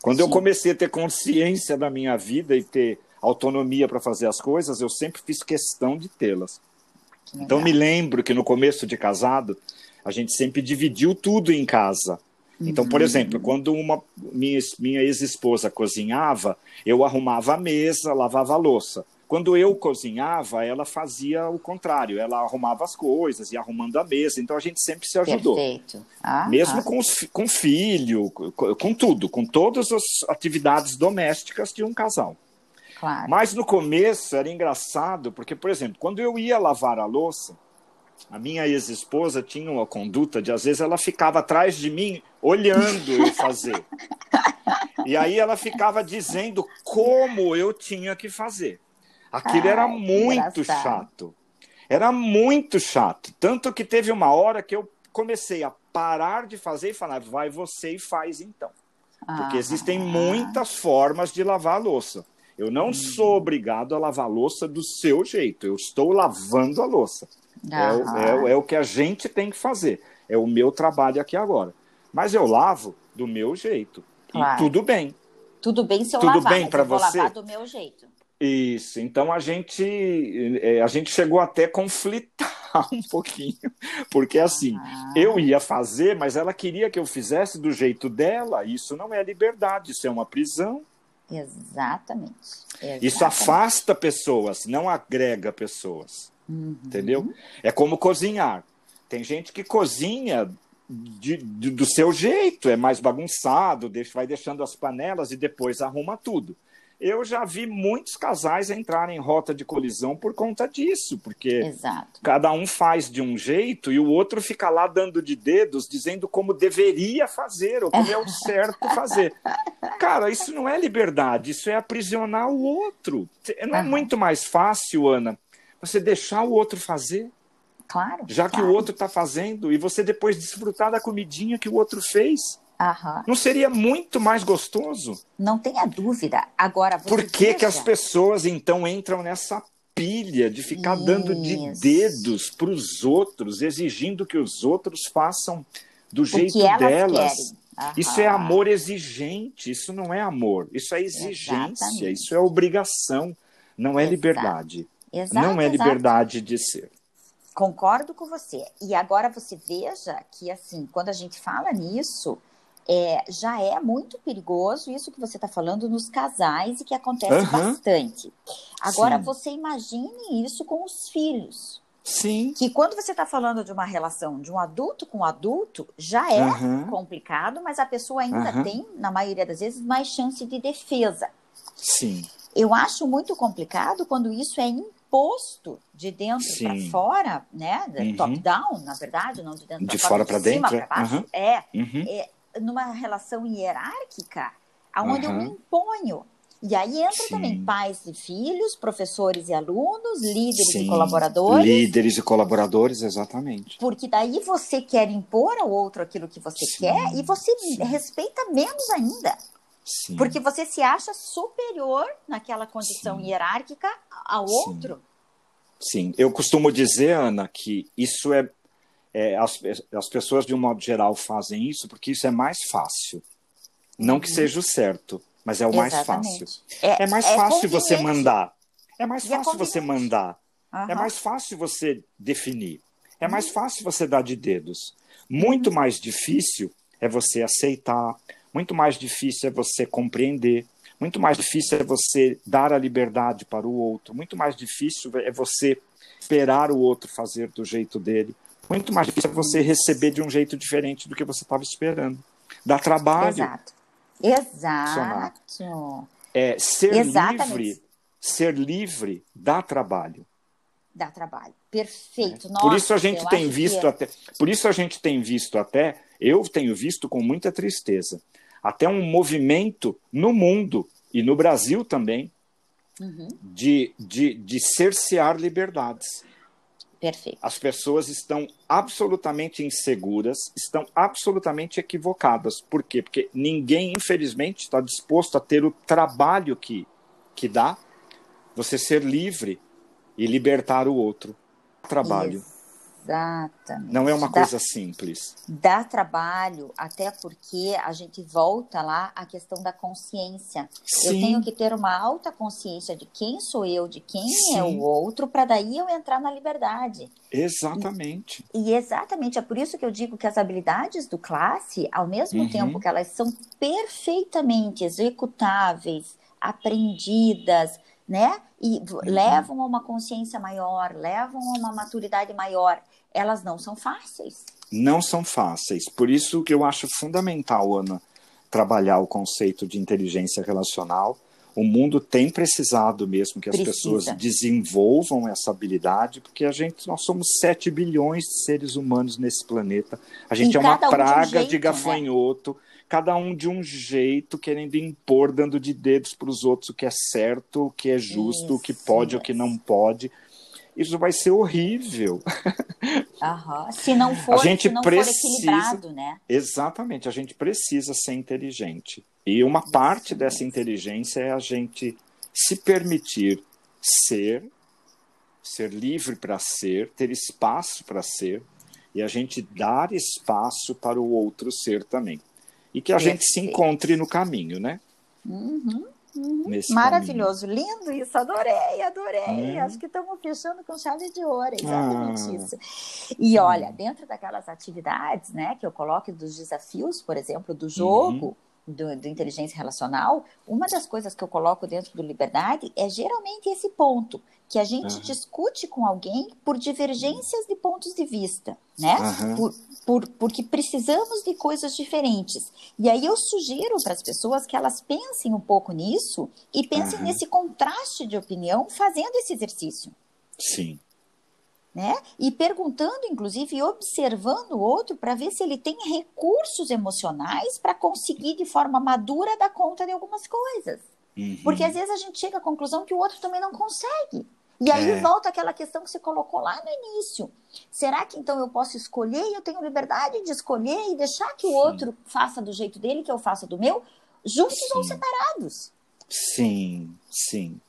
[0.00, 0.22] quando Sim.
[0.22, 4.80] eu comecei a ter consciência da minha vida e ter autonomia para fazer as coisas,
[4.80, 6.60] eu sempre fiz questão de tê-las.
[7.34, 9.56] Então me lembro que no começo de casado,
[10.04, 12.18] a gente sempre dividiu tudo em casa.
[12.60, 13.06] Então, por uhum.
[13.06, 14.02] exemplo, quando uma
[14.32, 16.56] minha, minha ex-esposa cozinhava,
[16.86, 19.04] eu arrumava a mesa, lavava a louça.
[19.28, 24.40] Quando eu cozinhava, ela fazia o contrário, ela arrumava as coisas e arrumando a mesa.
[24.40, 25.56] Então a gente sempre se ajudou.
[25.56, 26.06] Perfeito.
[26.22, 26.82] Ah, Mesmo ah.
[26.82, 32.36] Com, os, com filho, com, com tudo, com todas as atividades domésticas de um casal.
[32.98, 33.28] Claro.
[33.28, 37.56] Mas no começo era engraçado, porque, por exemplo, quando eu ia lavar a louça,
[38.30, 43.12] a minha ex-esposa tinha uma conduta de, às vezes, ela ficava atrás de mim olhando
[43.12, 43.84] eu fazer.
[45.04, 48.80] e aí ela ficava dizendo como eu tinha que fazer.
[49.30, 50.82] Aquilo Ai, era muito engraçado.
[50.82, 51.34] chato.
[51.88, 53.32] Era muito chato.
[53.38, 57.50] Tanto que teve uma hora que eu comecei a parar de fazer e falar, vai
[57.50, 58.70] você e faz então.
[59.18, 59.60] Porque ah.
[59.60, 62.24] existem muitas formas de lavar a louça.
[62.58, 65.66] Eu não sou obrigado a lavar a louça do seu jeito.
[65.66, 67.28] Eu estou lavando a louça.
[67.70, 70.00] É, é, é, o que a gente tem que fazer.
[70.28, 71.74] É o meu trabalho aqui agora.
[72.12, 74.02] Mas eu lavo do meu jeito.
[74.28, 74.54] Claro.
[74.54, 75.14] E tudo bem.
[75.60, 77.18] Tudo bem se eu tudo lavar, bem para você?
[77.18, 78.06] lavar do meu jeito.
[78.40, 79.00] Isso.
[79.00, 82.54] Então a gente é, a gente chegou até a conflitar
[82.92, 83.56] um pouquinho,
[84.10, 85.12] porque assim, ah.
[85.16, 88.64] eu ia fazer, mas ela queria que eu fizesse do jeito dela.
[88.64, 90.82] Isso não é liberdade, isso é uma prisão.
[91.30, 92.34] Exatamente.
[92.80, 93.06] Exatamente.
[93.06, 96.32] Isso afasta pessoas, não agrega pessoas.
[96.48, 96.76] Uhum.
[96.84, 97.32] Entendeu?
[97.62, 98.64] É como cozinhar.
[99.08, 100.50] Tem gente que cozinha
[100.88, 105.80] de, de, do seu jeito, é mais bagunçado, deixa, vai deixando as panelas e depois
[105.80, 106.56] arruma tudo.
[106.98, 112.20] Eu já vi muitos casais entrarem em rota de colisão por conta disso, porque Exato.
[112.22, 116.26] cada um faz de um jeito e o outro fica lá dando de dedos, dizendo
[116.26, 119.34] como deveria fazer ou como é o certo fazer.
[119.98, 123.28] Cara, isso não é liberdade, isso é aprisionar o outro.
[123.68, 123.88] Não é uhum.
[123.88, 125.38] muito mais fácil, Ana,
[125.80, 127.30] você deixar o outro fazer?
[127.86, 128.24] Claro.
[128.26, 128.64] Já claro.
[128.64, 132.40] que o outro está fazendo e você depois desfrutar da comidinha que o outro fez.
[132.78, 133.24] Aham.
[133.26, 135.18] Não seria muito mais gostoso?
[135.38, 136.46] Não tenha dúvida.
[136.56, 137.58] Agora, Por que, veja...
[137.58, 139.62] que as pessoas então entram nessa
[139.94, 141.06] pilha de ficar Isso.
[141.06, 145.64] dando de dedos para os outros, exigindo que os outros façam
[146.12, 147.32] do jeito delas?
[147.96, 152.12] Isso é amor exigente, isso não é amor, isso é exigência, Exatamente.
[152.12, 153.36] isso é obrigação,
[153.76, 154.10] não é Exato.
[154.14, 154.88] liberdade.
[155.12, 156.90] Exato, não é liberdade de ser.
[157.54, 158.62] Concordo com você.
[158.82, 162.38] E agora você veja que, assim, quando a gente fala nisso,
[162.88, 167.46] é, já é muito perigoso isso que você está falando nos casais e que acontece
[167.46, 167.52] uhum.
[167.52, 168.32] bastante.
[168.80, 169.22] Agora, Sim.
[169.22, 171.82] você imagine isso com os filhos.
[172.04, 172.54] Sim.
[172.56, 176.32] Que quando você está falando de uma relação de um adulto com um adulto, já
[176.32, 176.86] é uhum.
[176.86, 178.62] complicado, mas a pessoa ainda uhum.
[178.62, 181.28] tem, na maioria das vezes, mais chance de defesa.
[181.74, 182.24] Sim.
[182.54, 187.84] Eu acho muito complicado quando isso é imposto de dentro para fora, né?
[187.98, 188.16] Uhum.
[188.16, 190.68] Top down, na verdade, não de dentro de fora para de dentro.
[190.70, 191.16] Cima baixo.
[191.16, 191.24] Uhum.
[191.32, 192.04] É, uhum.
[192.06, 192.30] é
[192.60, 194.52] numa relação hierárquica,
[194.92, 195.32] aonde uhum.
[195.32, 196.24] eu me imponho.
[196.62, 197.28] E aí entra Sim.
[197.28, 200.84] também pais e filhos, professores e alunos, líderes Sim.
[200.84, 201.64] e colaboradores.
[201.64, 203.76] Líderes e colaboradores, exatamente.
[203.78, 206.78] Porque daí você quer impor ao outro aquilo que você Sim.
[206.80, 207.52] quer e você
[207.84, 209.36] respeita menos ainda.
[210.16, 213.88] Porque você se acha superior naquela condição hierárquica
[214.24, 215.00] ao outro.
[215.78, 218.50] Sim, eu costumo dizer, Ana, que isso é
[219.16, 219.58] é, as,
[219.94, 223.22] as pessoas, de um modo geral, fazem isso porque isso é mais fácil.
[223.98, 224.34] Não que uhum.
[224.34, 226.46] seja o certo, mas é o mais fácil.
[226.82, 228.54] É, é mais é fácil você mandar.
[228.98, 230.38] É mais fácil é você mandar.
[230.70, 230.90] Uhum.
[230.90, 232.78] É mais fácil você definir.
[233.18, 233.52] É mais uhum.
[233.54, 234.94] fácil você dar de dedos.
[235.30, 235.76] Muito uhum.
[235.76, 238.14] mais difícil é você aceitar.
[238.52, 240.66] Muito mais difícil é você compreender.
[241.00, 244.14] Muito mais difícil é você dar a liberdade para o outro.
[244.14, 245.80] Muito mais difícil é você
[246.20, 248.36] esperar o outro fazer do jeito dele
[248.68, 252.18] muito mais difícil é você receber de um jeito diferente do que você estava esperando.
[252.64, 253.34] Dá trabalho.
[253.34, 253.72] Exato.
[254.22, 256.08] Exato.
[256.32, 257.56] É, ser Exatamente.
[257.56, 257.82] livre,
[258.20, 260.26] ser livre dá trabalho.
[260.94, 261.54] Dá trabalho.
[261.70, 262.46] Perfeito.
[262.46, 262.50] É.
[262.50, 263.86] Nossa, por isso a gente tem visto que...
[263.86, 264.08] até,
[264.38, 268.20] por isso a gente tem visto até, eu tenho visto com muita tristeza,
[268.62, 272.30] até um movimento no mundo e no Brasil também
[273.00, 273.28] uhum.
[273.42, 276.24] de, de, de cercear liberdades.
[277.06, 277.38] Perfeito.
[277.40, 282.60] As pessoas estão absolutamente inseguras, estão absolutamente equivocadas.
[282.60, 283.00] Por quê?
[283.00, 286.84] Porque ninguém, infelizmente, está disposto a ter o trabalho que,
[287.36, 287.78] que dá
[288.56, 289.60] você ser livre
[290.18, 291.36] e libertar o outro.
[291.88, 292.40] Trabalho.
[292.40, 292.55] Isso.
[293.06, 293.92] Exatamente.
[293.92, 295.36] Não é uma dá, coisa simples.
[295.48, 300.68] Dá trabalho, até porque a gente volta lá à questão da consciência.
[300.84, 301.06] Sim.
[301.06, 304.58] Eu tenho que ter uma alta consciência de quem sou eu, de quem Sim.
[304.58, 307.10] é o outro, para daí eu entrar na liberdade.
[307.30, 308.44] Exatamente.
[308.52, 312.06] E, e, exatamente, é por isso que eu digo que as habilidades do classe, ao
[312.06, 312.48] mesmo uhum.
[312.48, 313.30] tempo que elas são
[313.60, 317.78] perfeitamente executáveis, aprendidas,
[318.08, 318.40] né?
[318.60, 319.00] E uhum.
[319.04, 322.80] levam a uma consciência maior, levam a uma maturidade maior
[323.16, 324.44] elas não são fáceis.
[324.70, 325.88] Não são fáceis.
[325.90, 328.00] Por isso que eu acho fundamental, Ana,
[328.50, 331.16] trabalhar o conceito de inteligência relacional.
[331.56, 333.74] O mundo tem precisado mesmo que as Precisa.
[333.74, 339.42] pessoas desenvolvam essa habilidade, porque a gente, nós somos 7 bilhões de seres humanos nesse
[339.42, 339.98] planeta.
[340.28, 341.60] A gente e é uma praga um de, um jeito, de, né?
[341.60, 342.56] gafanhoto, né?
[342.86, 346.84] cada um de um jeito, querendo impor, dando de dedos para os outros o que
[346.84, 349.18] é certo, o que é justo, isso, o que pode, isso.
[349.18, 350.12] o que não pode.
[350.76, 352.20] Isso vai ser horrível.
[353.22, 353.72] Uhum.
[353.72, 356.20] Se não for, a gente precisa, né?
[356.28, 359.02] Exatamente, a gente precisa ser inteligente.
[359.24, 361.96] E uma parte dessa inteligência é a gente
[362.34, 363.42] se permitir
[363.80, 364.44] ser,
[365.42, 368.42] ser livre para ser, ter espaço para ser,
[368.94, 372.20] e a gente dar espaço para o outro ser também.
[372.72, 373.20] E que a Perfeito.
[373.20, 374.80] gente se encontre no caminho, né?
[375.24, 375.86] Uhum.
[376.16, 376.60] Uhum.
[376.70, 377.66] Maravilhoso, caminho.
[377.66, 379.58] lindo isso, adorei, adorei.
[379.58, 382.32] Acho que estamos fechando com chave de ouro, exatamente ah.
[382.32, 382.56] isso.
[383.18, 388.26] E olha, dentro daquelas atividades, né, que eu coloco dos desafios, por exemplo, do jogo,
[388.26, 392.88] uhum do, do, inteligência relacional, uma das coisas que eu coloco dentro do Liberdade é
[392.88, 395.00] geralmente esse ponto, que a gente uhum.
[395.00, 398.96] discute com alguém por divergências de pontos de vista, né?
[398.96, 399.36] Uhum.
[399.36, 399.54] Por,
[399.84, 402.52] por, porque precisamos de coisas diferentes.
[402.78, 406.98] E aí eu sugiro para as pessoas que elas pensem um pouco nisso e pensem
[407.00, 407.04] uhum.
[407.06, 409.92] nesse contraste de opinião fazendo esse exercício.
[410.38, 410.78] Sim
[411.76, 411.94] né?
[412.18, 417.74] E perguntando, inclusive, e observando o outro para ver se ele tem recursos emocionais para
[417.74, 420.80] conseguir de forma madura dar conta de algumas coisas.
[421.14, 421.38] Uhum.
[421.44, 424.26] Porque às vezes a gente chega à conclusão que o outro também não consegue.
[424.58, 425.00] E aí é.
[425.02, 427.30] volta aquela questão que você colocou lá no início.
[427.70, 431.46] Será que então eu posso escolher e eu tenho liberdade de escolher e deixar que
[431.46, 431.56] o Sim.
[431.56, 433.82] outro faça do jeito dele, que eu faça do meu,
[434.24, 434.78] juntos sim.
[434.78, 435.70] ou separados?
[436.08, 437.60] Sim, sim.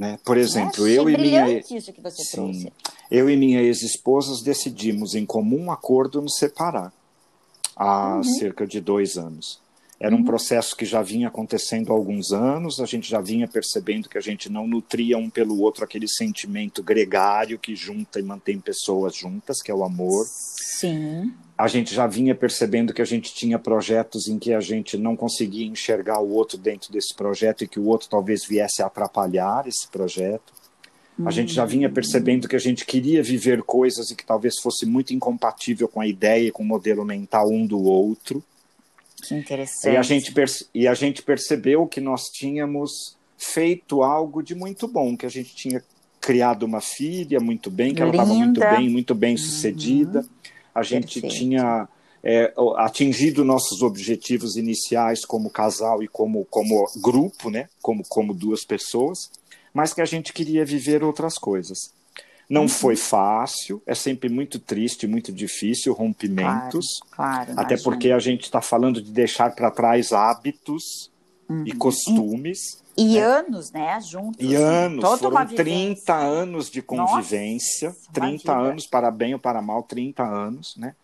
[0.00, 0.18] Né?
[0.24, 2.72] Por exemplo, eu e minha isso que você Sim, trouxe.
[3.10, 6.90] eu e minha ex-esposa decidimos em comum acordo nos separar
[7.76, 8.24] há uhum.
[8.24, 9.60] cerca de dois anos.
[10.00, 10.24] Era um uhum.
[10.24, 14.20] processo que já vinha acontecendo há alguns anos, a gente já vinha percebendo que a
[14.20, 19.60] gente não nutria um pelo outro aquele sentimento gregário que junta e mantém pessoas juntas,
[19.62, 20.24] que é o amor.
[20.26, 21.30] Sim
[21.60, 25.14] a gente já vinha percebendo que a gente tinha projetos em que a gente não
[25.14, 29.68] conseguia enxergar o outro dentro desse projeto e que o outro talvez viesse a atrapalhar
[29.68, 30.54] esse projeto.
[31.22, 34.86] A gente já vinha percebendo que a gente queria viver coisas e que talvez fosse
[34.86, 38.42] muito incompatível com a ideia e com o modelo mental um do outro.
[39.20, 39.92] Que interessante.
[39.92, 40.34] E a gente,
[40.74, 45.54] e a gente percebeu que nós tínhamos feito algo de muito bom, que a gente
[45.54, 45.82] tinha
[46.20, 50.20] criado uma filha muito bem, que ela estava muito bem, muito bem sucedida.
[50.20, 50.40] Uhum
[50.74, 51.36] a gente Perfeito.
[51.36, 51.88] tinha
[52.22, 57.68] é, atingido nossos objetivos iniciais como casal e como, como grupo, né?
[57.82, 59.30] como, como duas pessoas,
[59.72, 61.92] mas que a gente queria viver outras coisas.
[62.50, 62.68] Não uhum.
[62.68, 66.84] foi fácil, é sempre muito triste, muito difícil, rompimentos.
[67.12, 71.12] Claro, claro até porque a gente está falando de deixar para trás hábitos
[71.48, 71.62] uhum.
[71.64, 72.82] e costumes.
[72.96, 73.20] E, né?
[73.20, 74.44] anos, né, juntos.
[74.44, 79.62] E anos, Toda foram 30 anos de convivência, Nossa, 30 anos, para bem ou para
[79.62, 80.96] mal, 30 anos, né?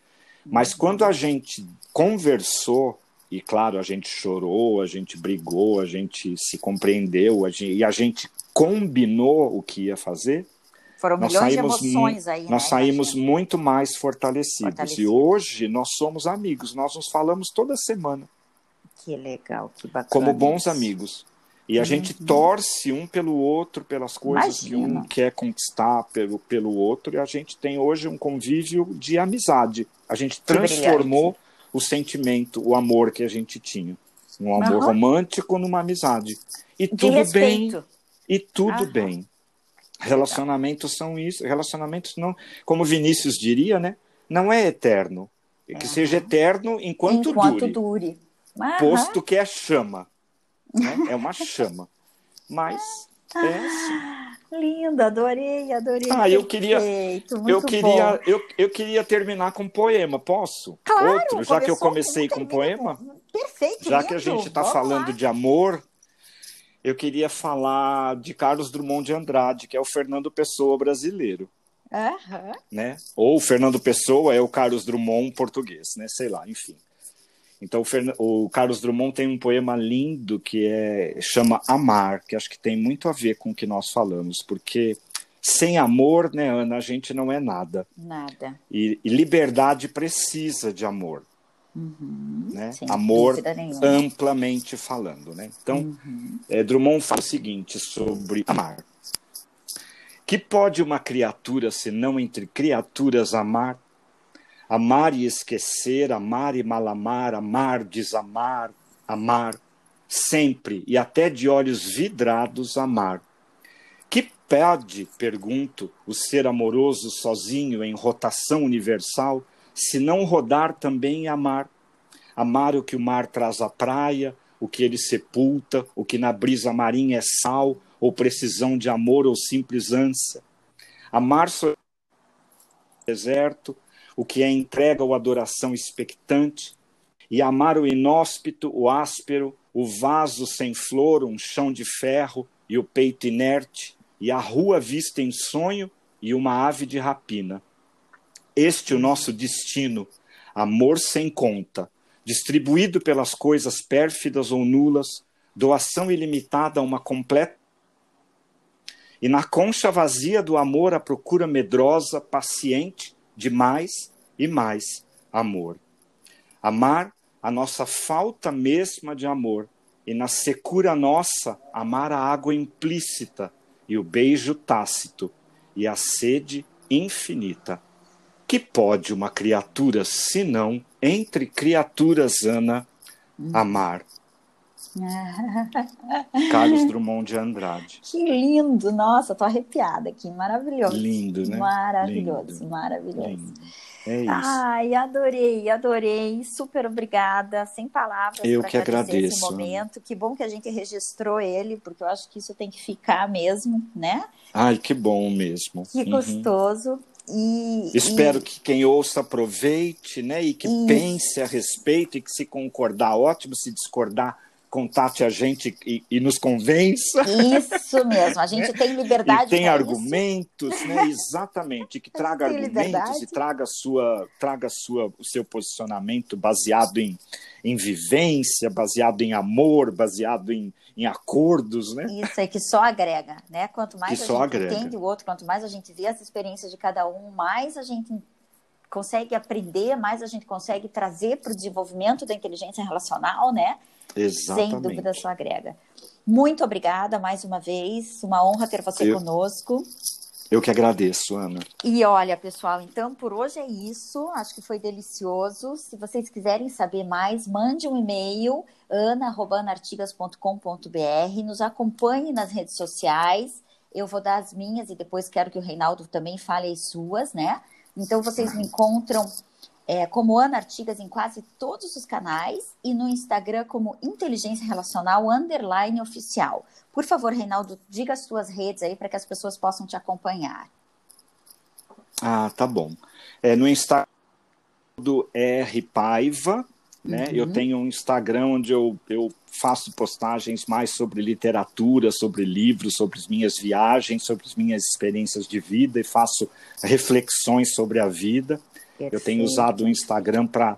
[0.44, 0.78] Mas uhum.
[0.78, 2.98] quando a gente conversou,
[3.30, 7.84] e claro, a gente chorou, a gente brigou, a gente se compreendeu, a gente, e
[7.84, 10.44] a gente combinou o que ia fazer,
[10.98, 12.42] foram nós milhões saímos, de emoções aí.
[12.44, 13.26] Nós né, saímos imagina.
[13.30, 14.58] muito mais fortalecidos.
[14.58, 14.98] fortalecidos.
[14.98, 18.28] E hoje nós somos amigos, nós nos falamos toda semana.
[19.04, 20.08] Que legal, que bacana.
[20.10, 21.24] Como bons amigos.
[21.68, 21.84] E a uhum.
[21.84, 25.00] gente torce um pelo outro, pelas coisas Imagina.
[25.00, 29.18] que um quer conquistar pelo, pelo outro, e a gente tem hoje um convívio de
[29.18, 29.86] amizade.
[30.08, 31.36] A gente transformou
[31.72, 33.96] o sentimento, o amor que a gente tinha.
[34.40, 34.86] Um amor uhum.
[34.86, 36.38] romântico numa amizade.
[36.78, 37.72] E de tudo respeito.
[37.72, 37.84] bem.
[38.28, 38.92] E tudo uhum.
[38.92, 39.28] bem.
[39.98, 41.44] Relacionamentos são isso.
[41.44, 42.34] Relacionamentos não,
[42.64, 43.96] como Vinícius diria, né?
[44.28, 45.30] Não é eterno.
[45.68, 47.72] É que seja eterno enquanto, enquanto dure.
[47.72, 48.20] dure.
[48.78, 50.06] Posto que é chama.
[50.72, 50.96] Né?
[51.10, 51.88] É uma chama.
[52.48, 52.80] Mas
[53.34, 54.26] é assim.
[54.52, 56.08] Lindo, adorei, adorei.
[56.10, 56.78] Ah, eu queria,
[57.48, 60.20] eu queria, eu, eu queria terminar com um poema.
[60.20, 60.78] Posso?
[60.84, 62.98] Claro, Outro, já que eu comecei com um poema.
[63.32, 63.84] Perfeito.
[63.84, 64.08] Já lindo.
[64.08, 65.12] que a gente está falando lá.
[65.12, 65.82] de amor,
[66.86, 71.48] eu queria falar de Carlos Drummond de Andrade, que é o Fernando Pessoa brasileiro.
[71.90, 72.52] Uhum.
[72.70, 72.96] Né?
[73.16, 76.06] Ou o Fernando Pessoa é o Carlos Drummond português, né?
[76.08, 76.76] Sei lá, enfim.
[77.60, 77.82] Então
[78.18, 82.58] o, o, Carlos Drummond tem um poema lindo que é chama Amar, que acho que
[82.58, 84.96] tem muito a ver com o que nós falamos, porque
[85.42, 87.84] sem amor, né, Ana, a gente não é nada.
[87.96, 88.60] Nada.
[88.70, 91.24] E, e liberdade precisa de amor.
[91.76, 92.70] Uhum, né?
[92.88, 93.36] Amor
[93.82, 95.34] amplamente falando.
[95.34, 95.50] Né?
[95.62, 96.38] Então, uhum.
[96.48, 98.82] é, Drummond fala o seguinte sobre amar.
[100.24, 103.78] Que pode uma criatura, se não entre criaturas, amar?
[104.68, 108.72] Amar e esquecer, amar e malamar, amar, desamar,
[109.06, 109.54] amar,
[110.08, 113.22] sempre e até de olhos vidrados amar.
[114.08, 119.44] Que pede, pergunto, o ser amoroso sozinho em rotação universal,
[119.76, 121.68] se não rodar também amar?
[122.34, 126.32] Amar o que o mar traz à praia, o que ele sepulta, o que na
[126.32, 130.42] brisa marinha é sal, ou precisão de amor ou simples ânsia.
[131.12, 131.76] Amar o
[133.06, 133.76] deserto,
[134.16, 136.74] o que é entrega ou adoração expectante,
[137.30, 142.78] e amar o inóspito, o áspero, o vaso sem flor, um chão de ferro e
[142.78, 145.90] o peito inerte, e a rua vista em sonho
[146.22, 147.62] e uma ave de rapina.
[148.56, 150.08] Este o nosso destino,
[150.54, 151.90] amor sem conta,
[152.24, 155.22] distribuído pelas coisas pérfidas ou nulas,
[155.54, 157.58] doação ilimitada a uma completa.
[159.20, 165.78] E na concha vazia do amor a procura medrosa, paciente, de mais e mais amor.
[166.62, 169.68] Amar a nossa falta mesma de amor,
[170.06, 173.52] e na secura nossa, amar a água implícita
[173.86, 175.30] e o beijo tácito
[175.74, 177.85] e a sede infinita.
[178.46, 182.86] Que pode uma criatura, senão, entre criaturas, Ana,
[183.52, 184.04] amar?
[186.50, 188.00] Carlos Drummond de Andrade.
[188.02, 188.90] Que lindo!
[188.92, 190.30] Nossa, tô arrepiada aqui.
[190.30, 190.96] Maravilhoso.
[190.96, 191.56] Lindo, né?
[191.56, 192.70] Maravilhoso, lindo.
[192.70, 193.28] maravilhoso.
[193.28, 193.54] Lindo.
[194.06, 194.30] É isso.
[194.30, 196.44] Ai, adorei, adorei.
[196.44, 197.66] Super obrigada.
[197.66, 198.40] Sem palavras.
[198.44, 199.36] Eu que agradeço.
[199.36, 200.00] Esse momento.
[200.00, 203.28] Que bom que a gente registrou ele, porque eu acho que isso tem que ficar
[203.28, 204.24] mesmo, né?
[204.54, 205.82] Ai, que bom mesmo.
[205.90, 206.10] Que uhum.
[206.10, 207.00] gostoso.
[207.28, 208.42] E, Espero e...
[208.42, 210.42] que quem ouça aproveite, né?
[210.42, 210.86] E que e...
[210.86, 214.38] pense a respeito e que se concordar, ótimo, se discordar,
[214.70, 217.22] contate a gente e, e, nos convença.
[217.22, 219.46] Isso mesmo, a gente tem liberdade.
[219.46, 220.88] E tem argumentos, isso.
[220.88, 221.06] né?
[221.06, 223.24] Exatamente, que traga argumentos liberdade.
[223.24, 227.18] e traga sua, traga sua, o seu posicionamento baseado em,
[227.64, 232.06] em vivência, baseado em amor, baseado em, em acordos, né?
[232.06, 233.68] Isso é que só agrega, né?
[233.68, 234.74] Quanto mais que a gente agrega.
[234.74, 237.82] entende o outro, quanto mais a gente vê as experiências de cada um, mais a
[237.82, 238.12] gente
[238.88, 243.78] consegue aprender, mais a gente consegue trazer para o desenvolvimento da inteligência relacional, né?
[244.14, 244.70] Exatamente.
[244.70, 245.76] Sem dúvida só agrega.
[246.26, 248.22] Muito obrigada mais uma vez.
[248.22, 249.82] Uma honra ter você eu, conosco.
[250.50, 251.60] Eu que agradeço, Ana.
[251.82, 254.30] E olha, pessoal, então por hoje é isso.
[254.34, 255.76] Acho que foi delicioso.
[255.76, 261.44] Se vocês quiserem saber mais, mande um e-mail ana@anartigas.com.br.
[261.44, 263.62] Nos acompanhe nas redes sociais.
[263.92, 267.32] Eu vou dar as minhas e depois quero que o Reinaldo também fale as suas,
[267.32, 267.60] né?
[267.96, 269.24] Então vocês me encontram
[269.86, 275.30] é, como Ana Artigas em quase todos os canais e no Instagram como Inteligência Relacional
[275.30, 276.66] Underline Oficial.
[276.92, 280.68] Por favor, Reinaldo, diga as suas redes aí para que as pessoas possam te acompanhar.
[282.20, 282.92] Ah, tá bom.
[283.42, 284.08] É, no Instagram
[284.98, 286.64] do R Paiva,
[287.06, 287.28] né?
[287.28, 287.34] Uhum.
[287.34, 293.18] Eu tenho um Instagram onde eu, eu faço postagens mais sobre literatura, sobre livros, sobre
[293.18, 296.48] as minhas viagens, sobre as minhas experiências de vida e faço
[296.82, 298.60] reflexões sobre a vida.
[298.98, 299.14] Perfeito.
[299.14, 300.76] Eu tenho usado o Instagram para